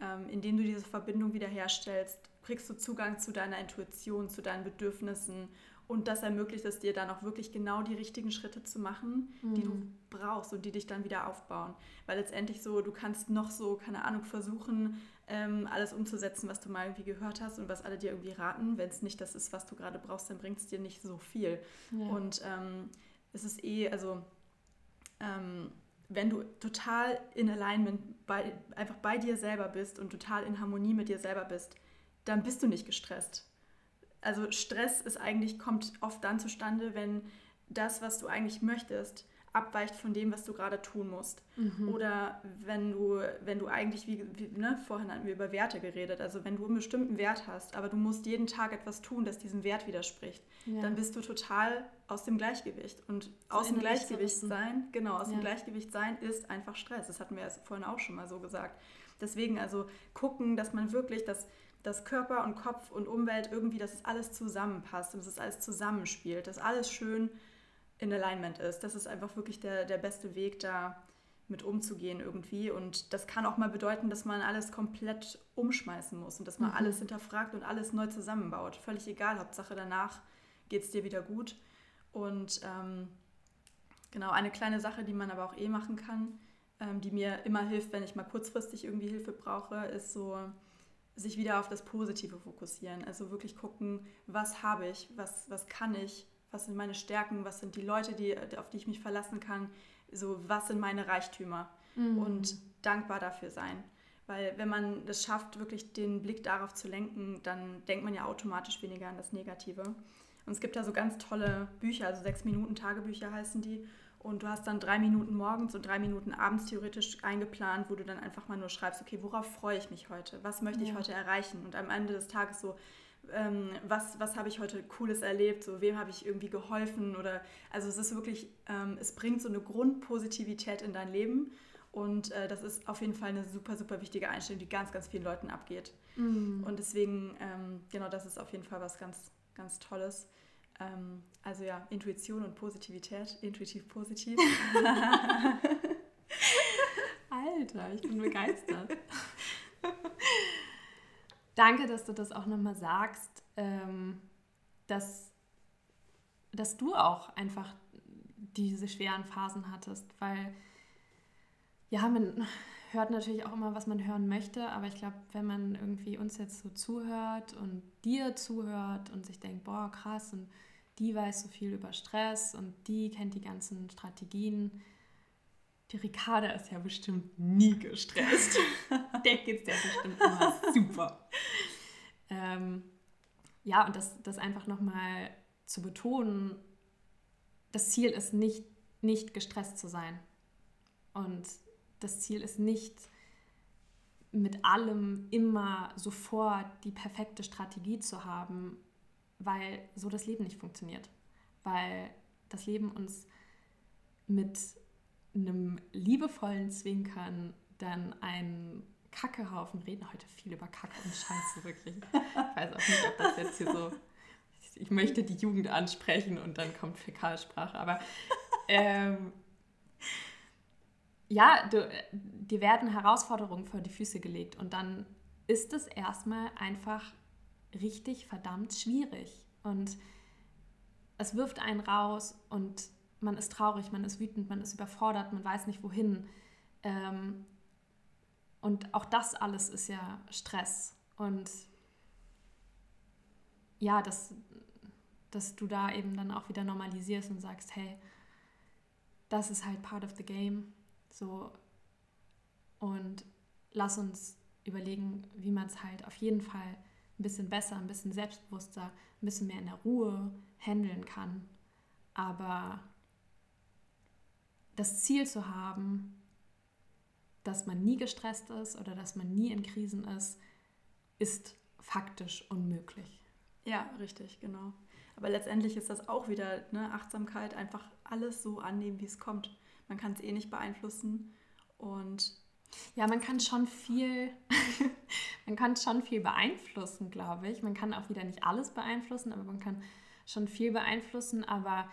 ähm, 0.01 0.27
indem 0.27 0.57
du 0.57 0.63
diese 0.63 0.83
Verbindung 0.83 1.31
wiederherstellst, 1.31 2.19
kriegst 2.43 2.69
du 2.69 2.75
Zugang 2.75 3.17
zu 3.17 3.31
deiner 3.31 3.57
Intuition, 3.59 4.27
zu 4.27 4.41
deinen 4.41 4.65
Bedürfnissen 4.65 5.47
und 5.87 6.07
das 6.07 6.23
ermöglicht 6.23 6.65
es 6.65 6.79
dir 6.79 6.93
dann 6.93 7.09
auch 7.09 7.21
wirklich 7.21 7.51
genau 7.51 7.83
die 7.83 7.93
richtigen 7.93 8.31
Schritte 8.31 8.63
zu 8.63 8.79
machen, 8.79 9.33
mhm. 9.41 9.53
die 9.53 9.63
du 9.63 9.69
mhm. 9.71 9.95
brauchst 10.09 10.51
und 10.53 10.65
die 10.65 10.71
dich 10.71 10.87
dann 10.87 11.03
wieder 11.03 11.27
aufbauen. 11.27 11.73
Weil 12.05 12.17
letztendlich 12.17 12.63
so, 12.63 12.81
du 12.81 12.91
kannst 12.91 13.29
noch 13.29 13.51
so, 13.51 13.75
keine 13.75 14.03
Ahnung, 14.03 14.23
versuchen, 14.23 14.99
ähm, 15.27 15.67
alles 15.71 15.93
umzusetzen, 15.93 16.49
was 16.49 16.59
du 16.59 16.69
mal 16.69 16.85
irgendwie 16.85 17.03
gehört 17.03 17.41
hast 17.41 17.59
und 17.59 17.69
was 17.69 17.83
alle 17.83 17.97
dir 17.97 18.11
irgendwie 18.11 18.31
raten. 18.31 18.77
Wenn 18.77 18.89
es 18.89 19.01
nicht 19.01 19.21
das 19.21 19.35
ist, 19.35 19.53
was 19.53 19.65
du 19.65 19.75
gerade 19.75 19.99
brauchst, 19.99 20.29
dann 20.29 20.37
bringt 20.37 20.59
es 20.59 20.67
dir 20.67 20.79
nicht 20.79 21.01
so 21.01 21.17
viel. 21.17 21.59
Ja. 21.91 22.07
Und 22.07 22.41
ähm, 22.43 22.89
es 23.33 23.43
ist 23.43 23.63
eh, 23.63 23.89
also 23.89 24.21
ähm, 25.19 25.71
wenn 26.09 26.29
du 26.29 26.43
total 26.59 27.19
in 27.33 27.49
Alignment 27.49 28.25
bei, 28.27 28.53
einfach 28.75 28.95
bei 28.95 29.17
dir 29.17 29.37
selber 29.37 29.67
bist 29.67 29.99
und 29.99 30.11
total 30.11 30.43
in 30.43 30.59
Harmonie 30.59 30.93
mit 30.93 31.09
dir 31.09 31.17
selber 31.17 31.45
bist, 31.45 31.75
dann 32.25 32.43
bist 32.43 32.61
du 32.63 32.67
nicht 32.67 32.85
gestresst. 32.85 33.47
Also 34.25 34.51
Stress 34.51 35.01
ist 35.01 35.17
eigentlich, 35.17 35.59
kommt 35.59 35.93
oft 36.01 36.23
dann 36.23 36.39
zustande, 36.39 36.95
wenn 36.95 37.21
das, 37.69 38.01
was 38.01 38.19
du 38.19 38.27
eigentlich 38.27 38.61
möchtest, 38.61 39.25
abweicht 39.53 39.95
von 39.95 40.13
dem, 40.13 40.33
was 40.33 40.43
du 40.43 40.53
gerade 40.53 40.81
tun 40.81 41.09
musst. 41.09 41.41
Mhm. 41.55 41.89
Oder 41.89 42.41
wenn 42.61 42.91
du, 42.91 43.21
wenn 43.41 43.57
du 43.57 43.67
eigentlich, 43.67 44.05
wie, 44.05 44.25
wie 44.37 44.59
ne, 44.59 44.77
vorhin 44.85 45.09
hatten 45.09 45.25
wir 45.25 45.33
über 45.33 45.51
Werte 45.51 45.79
geredet, 45.79 46.19
also 46.19 46.43
wenn 46.43 46.57
du 46.57 46.65
einen 46.65 46.75
bestimmten 46.75 47.17
Wert 47.17 47.47
hast, 47.47 47.75
aber 47.75 47.87
du 47.87 47.95
musst 47.95 48.25
jeden 48.25 48.47
Tag 48.47 48.73
etwas 48.73 49.01
tun, 49.01 49.23
das 49.23 49.37
diesem 49.37 49.63
Wert 49.63 49.87
widerspricht, 49.87 50.43
ja. 50.65 50.81
dann 50.81 50.95
bist 50.95 51.15
du 51.15 51.21
total 51.21 51.85
aus 52.07 52.25
dem 52.25 52.37
Gleichgewicht. 52.37 53.07
Und 53.07 53.23
so 53.23 53.29
aus 53.49 53.67
dem 53.67 53.79
Gleichgewicht 53.79 54.37
sein, 54.37 54.89
genau, 54.91 55.17
aus 55.17 55.29
ja. 55.29 55.35
dem 55.35 55.41
Gleichgewicht 55.41 55.91
sein 55.91 56.17
ist 56.19 56.49
einfach 56.49 56.75
Stress. 56.75 57.07
Das 57.07 57.21
hatten 57.21 57.37
wir 57.37 57.49
vorhin 57.63 57.85
auch 57.85 57.99
schon 57.99 58.15
mal 58.15 58.27
so 58.27 58.39
gesagt. 58.39 58.77
Deswegen 59.21 59.57
also 59.57 59.87
gucken, 60.13 60.57
dass 60.57 60.73
man 60.73 60.91
wirklich 60.91 61.23
das 61.23 61.47
dass 61.85 62.03
Körper 62.03 62.43
und 62.45 62.55
Kopf 62.55 62.89
und 62.91 63.07
Umwelt 63.07 63.49
irgendwie, 63.51 63.77
dass 63.77 63.93
es 63.93 64.03
alles 64.05 64.31
zusammenpasst 64.31 65.13
und 65.13 65.19
dass 65.19 65.27
es 65.27 65.37
alles 65.37 65.59
zusammenspielt, 65.59 66.47
dass 66.47 66.57
alles 66.57 66.89
schön 66.89 67.29
in 67.99 68.11
Alignment 68.11 68.57
ist. 68.57 68.79
Das 68.79 68.95
ist 68.95 69.07
einfach 69.07 69.35
wirklich 69.35 69.59
der, 69.59 69.85
der 69.85 69.99
beste 69.99 70.33
Weg, 70.33 70.59
da 70.59 71.03
mit 71.47 71.61
umzugehen 71.61 72.21
irgendwie. 72.21 72.71
Und 72.71 73.13
das 73.13 73.27
kann 73.27 73.45
auch 73.45 73.57
mal 73.57 73.69
bedeuten, 73.69 74.09
dass 74.09 74.25
man 74.25 74.41
alles 74.41 74.71
komplett 74.71 75.37
umschmeißen 75.53 76.19
muss 76.19 76.39
und 76.39 76.47
dass 76.47 76.57
man 76.57 76.71
mhm. 76.71 76.77
alles 76.77 76.97
hinterfragt 76.97 77.53
und 77.53 77.63
alles 77.63 77.93
neu 77.93 78.07
zusammenbaut. 78.07 78.75
Völlig 78.77 79.07
egal, 79.07 79.37
Hauptsache 79.37 79.75
danach 79.75 80.19
geht 80.69 80.83
es 80.83 80.91
dir 80.91 81.03
wieder 81.03 81.21
gut. 81.21 81.55
Und 82.11 82.61
ähm, 82.63 83.09
genau, 84.09 84.31
eine 84.31 84.49
kleine 84.49 84.79
Sache, 84.79 85.03
die 85.03 85.13
man 85.13 85.29
aber 85.29 85.45
auch 85.45 85.55
eh 85.55 85.69
machen 85.69 85.97
kann, 85.97 86.39
ähm, 86.79 86.99
die 86.99 87.11
mir 87.11 87.45
immer 87.45 87.61
hilft, 87.61 87.93
wenn 87.93 88.01
ich 88.01 88.15
mal 88.15 88.23
kurzfristig 88.23 88.85
irgendwie 88.85 89.09
Hilfe 89.09 89.31
brauche, 89.31 89.85
ist 89.85 90.13
so 90.13 90.39
sich 91.15 91.37
wieder 91.37 91.59
auf 91.59 91.69
das 91.69 91.85
Positive 91.85 92.37
fokussieren. 92.39 93.03
Also 93.05 93.31
wirklich 93.31 93.55
gucken, 93.55 94.05
was 94.27 94.63
habe 94.63 94.87
ich, 94.87 95.09
was, 95.15 95.49
was 95.49 95.67
kann 95.67 95.95
ich, 95.95 96.27
was 96.51 96.65
sind 96.65 96.75
meine 96.75 96.93
Stärken, 96.93 97.45
was 97.45 97.59
sind 97.59 97.75
die 97.75 97.81
Leute, 97.81 98.13
die, 98.13 98.37
auf 98.57 98.69
die 98.69 98.77
ich 98.77 98.87
mich 98.87 98.99
verlassen 98.99 99.39
kann, 99.39 99.69
so 100.11 100.39
was 100.47 100.67
sind 100.67 100.79
meine 100.79 101.07
Reichtümer 101.07 101.69
mhm. 101.95 102.17
und 102.17 102.57
dankbar 102.81 103.19
dafür 103.19 103.49
sein. 103.49 103.83
Weil 104.27 104.53
wenn 104.57 104.69
man 104.69 105.05
das 105.05 105.23
schafft, 105.23 105.59
wirklich 105.59 105.93
den 105.93 106.21
Blick 106.21 106.43
darauf 106.43 106.73
zu 106.73 106.87
lenken, 106.87 107.41
dann 107.43 107.85
denkt 107.85 108.03
man 108.03 108.13
ja 108.13 108.25
automatisch 108.25 108.81
weniger 108.81 109.07
an 109.07 109.17
das 109.17 109.33
Negative. 109.33 109.83
Und 110.45 110.53
es 110.53 110.59
gibt 110.59 110.75
da 110.75 110.83
so 110.83 110.93
ganz 110.93 111.17
tolle 111.17 111.67
Bücher, 111.79 112.07
also 112.07 112.23
sechs 112.23 112.43
Minuten 112.43 112.75
Tagebücher 112.75 113.31
heißen 113.31 113.61
die. 113.61 113.85
Und 114.25 114.41
du 114.41 114.47
hast 114.47 114.65
dann 114.65 114.79
drei 114.79 114.97
Minuten 114.97 115.35
morgens 115.37 115.75
und 115.75 115.85
drei 115.85 115.99
Minuten 115.99 116.33
abends 116.33 116.65
theoretisch 116.65 117.23
eingeplant, 117.23 117.91
wo 117.91 117.95
du 117.95 118.03
dann 118.03 118.17
einfach 118.17 118.47
mal 118.47 118.57
nur 118.57 118.69
schreibst, 118.69 118.99
okay, 118.99 119.19
worauf 119.21 119.45
freue 119.45 119.77
ich 119.77 119.91
mich 119.91 120.09
heute? 120.09 120.39
Was 120.41 120.63
möchte 120.63 120.83
ich 120.83 120.95
heute 120.95 121.13
erreichen? 121.13 121.61
Und 121.63 121.75
am 121.75 121.91
Ende 121.91 122.13
des 122.13 122.27
Tages 122.27 122.59
so, 122.59 122.75
ähm, 123.31 123.69
was, 123.87 124.19
was 124.19 124.35
habe 124.35 124.49
ich 124.49 124.59
heute 124.59 124.81
Cooles 124.81 125.21
erlebt? 125.21 125.63
So, 125.63 125.79
wem 125.79 125.99
habe 125.99 126.09
ich 126.09 126.25
irgendwie 126.25 126.49
geholfen? 126.49 127.15
Oder 127.15 127.39
also 127.69 127.87
es 127.87 127.99
ist 127.99 128.15
wirklich, 128.15 128.49
ähm, 128.67 128.97
es 128.99 129.13
bringt 129.13 129.43
so 129.43 129.47
eine 129.47 129.59
Grundpositivität 129.59 130.81
in 130.81 130.91
dein 130.91 131.11
Leben. 131.11 131.51
Und 131.91 132.31
äh, 132.31 132.47
das 132.47 132.63
ist 132.63 132.89
auf 132.89 133.01
jeden 133.01 133.13
Fall 133.13 133.29
eine 133.29 133.43
super, 133.43 133.77
super 133.77 134.01
wichtige 134.01 134.29
Einstellung, 134.29 134.59
die 134.59 134.67
ganz, 134.67 134.91
ganz 134.91 135.07
vielen 135.07 135.23
Leuten 135.23 135.51
abgeht. 135.51 135.93
Mhm. 136.15 136.63
Und 136.65 136.79
deswegen, 136.79 137.37
ähm, 137.39 137.81
genau, 137.91 138.09
das 138.09 138.25
ist 138.25 138.39
auf 138.39 138.51
jeden 138.51 138.63
Fall 138.63 138.81
was 138.81 138.97
ganz, 138.97 139.31
ganz 139.53 139.77
Tolles. 139.77 140.27
Ähm, 140.79 141.23
also 141.43 141.63
ja, 141.63 141.85
Intuition 141.89 142.43
und 142.43 142.55
Positivität, 142.55 143.37
intuitiv 143.41 143.87
positiv. 143.87 144.37
Alter, 147.29 147.93
ich 147.93 148.01
bin 148.01 148.17
begeistert. 148.17 148.97
Danke, 151.55 151.87
dass 151.87 152.03
du 152.03 152.13
das 152.13 152.31
auch 152.31 152.45
nochmal 152.45 152.75
sagst, 152.75 153.43
ähm, 153.55 154.21
dass, 154.87 155.31
dass 156.51 156.75
du 156.75 156.93
auch 156.93 157.29
einfach 157.37 157.73
diese 158.35 158.87
schweren 158.87 159.23
Phasen 159.23 159.71
hattest, 159.71 160.05
weil 160.19 160.53
ja, 161.89 162.07
man 162.09 162.45
hört 162.95 163.11
natürlich 163.11 163.45
auch 163.45 163.53
immer, 163.53 163.75
was 163.75 163.87
man 163.87 164.05
hören 164.05 164.27
möchte, 164.27 164.69
aber 164.69 164.87
ich 164.87 164.95
glaube, 164.95 165.15
wenn 165.33 165.45
man 165.45 165.75
irgendwie 165.75 166.17
uns 166.17 166.37
jetzt 166.37 166.59
so 166.59 166.69
zuhört 166.69 167.53
und 167.53 167.83
dir 168.03 168.35
zuhört 168.35 169.11
und 169.11 169.25
sich 169.25 169.39
denkt, 169.39 169.63
boah, 169.63 169.91
krass, 169.91 170.33
und 170.33 170.47
die 170.99 171.13
weiß 171.13 171.43
so 171.43 171.47
viel 171.49 171.73
über 171.73 171.93
Stress 171.93 172.55
und 172.55 172.73
die 172.87 173.11
kennt 173.11 173.35
die 173.35 173.41
ganzen 173.41 173.89
Strategien. 173.89 174.81
Die 175.91 175.97
Ricarda 175.97 176.49
ist 176.49 176.71
ja 176.71 176.79
bestimmt 176.79 177.37
nie 177.37 177.77
gestresst. 177.77 178.57
Der 179.25 179.37
geht's 179.37 179.67
ja 179.67 179.75
bestimmt 179.75 180.19
immer 180.19 180.53
super. 180.73 181.29
Ähm, 182.27 182.81
ja, 183.63 183.85
und 183.85 183.95
das, 183.95 184.19
das 184.23 184.39
einfach 184.39 184.65
nochmal 184.65 185.29
zu 185.67 185.83
betonen, 185.83 186.55
das 187.71 187.91
Ziel 187.91 188.09
ist 188.09 188.33
nicht, 188.33 188.65
nicht 189.03 189.35
gestresst 189.35 189.77
zu 189.77 189.87
sein. 189.87 190.19
Und 191.13 191.45
das 191.99 192.21
Ziel 192.21 192.41
ist 192.41 192.59
nicht, 192.59 193.09
mit 194.31 194.65
allem 194.65 195.27
immer 195.31 195.93
sofort 195.95 196.67
die 196.83 196.91
perfekte 196.91 197.43
Strategie 197.43 197.99
zu 197.99 198.25
haben, 198.25 198.77
weil 199.39 199.87
so 199.95 200.09
das 200.09 200.25
Leben 200.27 200.43
nicht 200.43 200.59
funktioniert. 200.59 201.09
Weil 201.63 202.09
das 202.49 202.65
Leben 202.65 202.91
uns 202.91 203.27
mit 204.27 204.59
einem 205.33 205.79
liebevollen 205.93 206.71
Zwinkern 206.71 207.53
dann 207.77 208.13
einen 208.21 208.83
Kackehaufen 209.11 209.81
reden 209.83 210.11
heute 210.11 210.25
viel 210.27 210.53
über 210.53 210.67
Kacke 210.67 210.95
und 211.03 211.13
Scheiße, 211.13 211.63
wirklich. 211.63 211.95
Ich 211.95 212.55
weiß 212.55 212.73
auch 212.73 212.77
nicht, 212.77 213.05
ob 213.07 213.17
das 213.17 213.37
jetzt 213.37 213.57
hier 213.57 213.71
so. 213.71 213.91
Ich 214.75 214.91
möchte 214.91 215.23
die 215.23 215.35
Jugend 215.35 215.67
ansprechen 215.67 216.37
und 216.37 216.57
dann 216.57 216.75
kommt 216.77 216.99
Fäkalsprache, 216.99 217.77
aber 217.77 217.99
ähm, 218.67 219.31
ja, 221.27 221.67
du, 221.69 221.89
dir 222.11 222.61
werden 222.61 222.89
Herausforderungen 222.89 223.65
vor 223.65 223.81
die 223.81 223.89
Füße 223.89 224.19
gelegt 224.19 224.57
und 224.57 224.73
dann 224.73 225.05
ist 225.47 225.73
es 225.73 225.87
erstmal 225.87 226.51
einfach 226.57 227.03
richtig 227.73 228.27
verdammt 228.27 228.73
schwierig. 228.73 229.45
Und 229.63 229.97
es 231.17 231.35
wirft 231.35 231.59
einen 231.59 231.79
raus 231.79 232.35
und 232.49 232.89
man 233.19 233.37
ist 233.37 233.51
traurig, 233.51 233.91
man 233.91 234.03
ist 234.03 234.19
wütend, 234.19 234.49
man 234.49 234.61
ist 234.61 234.73
überfordert, 234.73 235.33
man 235.33 235.43
weiß 235.43 235.67
nicht 235.67 235.83
wohin. 235.83 236.27
Ähm, 236.83 237.45
und 238.61 238.93
auch 238.93 239.05
das 239.05 239.35
alles 239.35 239.69
ist 239.69 239.87
ja 239.87 240.19
Stress. 240.29 240.95
Und 241.17 241.49
ja, 243.79 244.01
dass, 244.01 244.33
dass 245.31 245.55
du 245.55 245.67
da 245.67 245.91
eben 245.91 246.15
dann 246.15 246.31
auch 246.31 246.49
wieder 246.49 246.63
normalisierst 246.63 247.29
und 247.29 247.41
sagst, 247.41 247.75
hey, 247.75 247.97
das 249.29 249.49
ist 249.49 249.65
halt 249.65 249.81
part 249.81 250.03
of 250.03 250.15
the 250.15 250.23
game. 250.23 250.73
So. 251.15 251.51
Und 252.79 253.25
lass 253.71 253.97
uns 253.97 254.37
überlegen, 254.65 255.23
wie 255.37 255.51
man 255.51 255.67
es 255.67 255.81
halt 255.81 256.05
auf 256.05 256.15
jeden 256.15 256.41
Fall 256.41 256.77
ein 257.17 257.23
bisschen 257.23 257.49
besser, 257.49 257.77
ein 257.77 257.87
bisschen 257.87 258.11
selbstbewusster, 258.11 258.83
ein 259.21 259.25
bisschen 259.25 259.47
mehr 259.47 259.59
in 259.59 259.67
der 259.67 259.75
Ruhe 259.85 260.33
handeln 260.59 261.05
kann. 261.05 261.47
Aber 262.13 262.81
das 264.75 265.03
Ziel 265.03 265.25
zu 265.25 265.47
haben, 265.47 266.21
dass 267.43 267.65
man 267.65 267.83
nie 267.83 267.95
gestresst 267.95 268.49
ist 268.49 268.77
oder 268.77 268.93
dass 268.95 269.15
man 269.15 269.33
nie 269.33 269.51
in 269.51 269.63
Krisen 269.63 270.03
ist, 270.03 270.37
ist 271.17 271.55
faktisch 271.79 272.49
unmöglich. 272.49 273.21
Ja, 273.63 273.89
richtig, 273.99 274.41
genau. 274.41 274.73
Aber 275.15 275.29
letztendlich 275.29 275.77
ist 275.77 275.89
das 275.89 276.09
auch 276.09 276.27
wieder 276.27 276.65
ne, 276.73 276.91
Achtsamkeit, 276.91 277.53
einfach 277.53 277.89
alles 278.03 278.43
so 278.43 278.59
annehmen, 278.59 278.99
wie 278.99 279.05
es 279.05 279.17
kommt. 279.17 279.55
Man 279.87 279.97
kann 279.97 280.13
es 280.13 280.21
eh 280.21 280.31
nicht 280.31 280.49
beeinflussen 280.49 281.33
und 281.77 282.37
ja, 282.95 283.07
man 283.07 283.21
kann 283.21 283.39
schon 283.39 283.67
viel, 283.67 284.31
man 285.45 285.55
kann 285.55 285.75
schon 285.75 286.01
viel 286.01 286.21
beeinflussen, 286.21 287.09
glaube 287.11 287.49
ich. 287.49 287.63
Man 287.63 287.73
kann 287.73 287.93
auch 287.93 288.09
wieder 288.09 288.23
nicht 288.23 288.43
alles 288.43 288.71
beeinflussen, 288.71 289.31
aber 289.31 289.43
man 289.43 289.59
kann 289.59 289.81
schon 290.25 290.47
viel 290.47 290.71
beeinflussen, 290.71 291.43
aber 291.43 291.87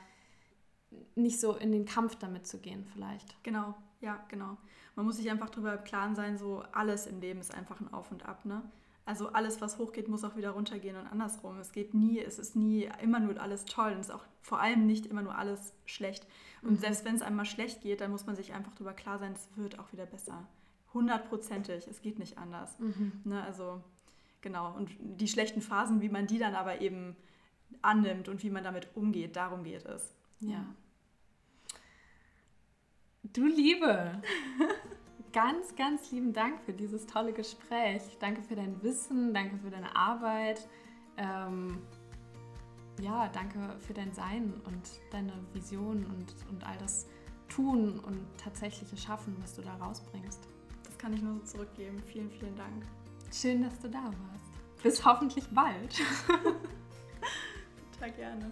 nicht 1.15 1.41
so 1.41 1.57
in 1.57 1.73
den 1.73 1.85
Kampf 1.85 2.17
damit 2.17 2.47
zu 2.47 2.59
gehen, 2.59 2.87
vielleicht. 2.93 3.43
Genau, 3.45 3.75
ja, 4.01 4.25
genau. 4.29 4.57
Man 4.95 5.07
muss 5.07 5.17
sich 5.17 5.31
einfach 5.31 5.51
darüber 5.51 5.79
im 5.79 5.85
Klaren 5.85 6.15
sein, 6.15 6.37
so 6.37 6.63
alles 6.73 7.07
im 7.07 7.21
Leben 7.21 7.41
ist 7.41 7.55
einfach 7.55 7.81
ein 7.81 7.93
Auf 7.93 8.11
und 8.11 8.27
Ab, 8.27 8.45
ne? 8.45 8.63
Also 9.05 9.29
alles, 9.29 9.61
was 9.61 9.79
hochgeht, 9.79 10.09
muss 10.09 10.23
auch 10.23 10.37
wieder 10.37 10.51
runtergehen 10.51 10.97
und 10.97 11.07
andersrum. 11.07 11.59
Es 11.59 11.73
geht 11.73 11.93
nie, 11.93 12.21
es 12.21 12.39
ist 12.39 12.55
nie 12.55 12.89
immer 13.03 13.19
nur 13.19 13.41
alles 13.41 13.65
toll 13.65 13.93
und 13.93 13.99
es 13.99 14.09
ist 14.09 14.15
auch 14.15 14.25
vor 14.43 14.61
allem 14.61 14.87
nicht 14.87 15.07
immer 15.07 15.23
nur 15.23 15.37
alles 15.37 15.75
schlecht. 15.87 16.27
Und 16.63 16.73
mhm. 16.73 16.79
selbst 16.79 17.05
wenn 17.05 17.17
es 17.17 17.23
einmal 17.23 17.45
schlecht 17.45 17.83
geht, 17.83 18.01
dann 18.01 18.13
muss 18.13 18.27
man 18.27 18.37
sich 18.37 18.53
einfach 18.53 18.73
darüber 18.75 18.93
klar 18.93 19.19
sein, 19.19 19.33
es 19.33 19.49
wird 19.57 19.79
auch 19.79 19.93
wieder 19.93 20.07
besser. 20.07 20.47
Hundertprozentig, 20.95 21.89
es 21.89 22.01
geht 22.01 22.19
nicht 22.19 22.39
anders. 22.39 22.79
Mhm. 22.79 23.13
Ne, 23.25 23.43
also 23.43 23.83
genau. 24.41 24.73
Und 24.75 24.91
die 25.01 25.29
schlechten 25.29 25.63
Phasen, 25.63 26.01
wie 26.01 26.09
man 26.09 26.27
die 26.27 26.39
dann 26.39 26.55
aber 26.55 26.81
eben 26.81 27.17
annimmt 27.81 28.29
und 28.29 28.43
wie 28.45 28.51
man 28.51 28.63
damit 28.63 28.89
umgeht, 28.95 29.35
darum 29.35 29.65
geht 29.65 29.85
es. 29.85 30.15
Ja. 30.41 30.65
Du 33.25 33.47
Liebe, 33.47 34.21
ganz, 35.33 35.75
ganz 35.77 36.11
lieben 36.11 36.33
Dank 36.33 36.61
für 36.61 36.73
dieses 36.73 37.07
tolle 37.07 37.33
Gespräch. 37.33 38.03
Danke 38.21 38.43
für 38.43 38.55
dein 38.55 38.83
Wissen, 38.83 39.33
danke 39.35 39.59
für 39.59 39.71
deine 39.71 39.95
Arbeit. 39.97 40.69
Ähm, 41.17 41.79
ja, 43.01 43.29
danke 43.29 43.77
für 43.81 43.95
dein 43.95 44.13
Sein 44.13 44.53
und 44.67 45.01
deine 45.11 45.33
Vision 45.53 46.05
und, 46.07 46.35
und 46.51 46.67
all 46.67 46.77
das 46.79 47.07
Tun 47.49 47.99
und 48.01 48.27
tatsächliche 48.39 48.97
Schaffen, 48.97 49.37
was 49.41 49.55
du 49.55 49.63
da 49.63 49.75
rausbringst. 49.77 50.41
Das 50.85 50.99
kann 50.99 51.13
ich 51.13 51.23
nur 51.23 51.35
so 51.39 51.45
zurückgeben. 51.45 52.03
Vielen, 52.03 52.31
vielen 52.31 52.57
Dank. 52.57 52.85
Schön, 53.33 53.63
dass 53.63 53.79
du 53.79 53.89
da 53.89 54.05
warst. 54.05 54.83
Bis 54.83 55.05
hoffentlich 55.05 55.47
bald. 55.51 56.01
Total 57.93 58.13
gerne. 58.13 58.51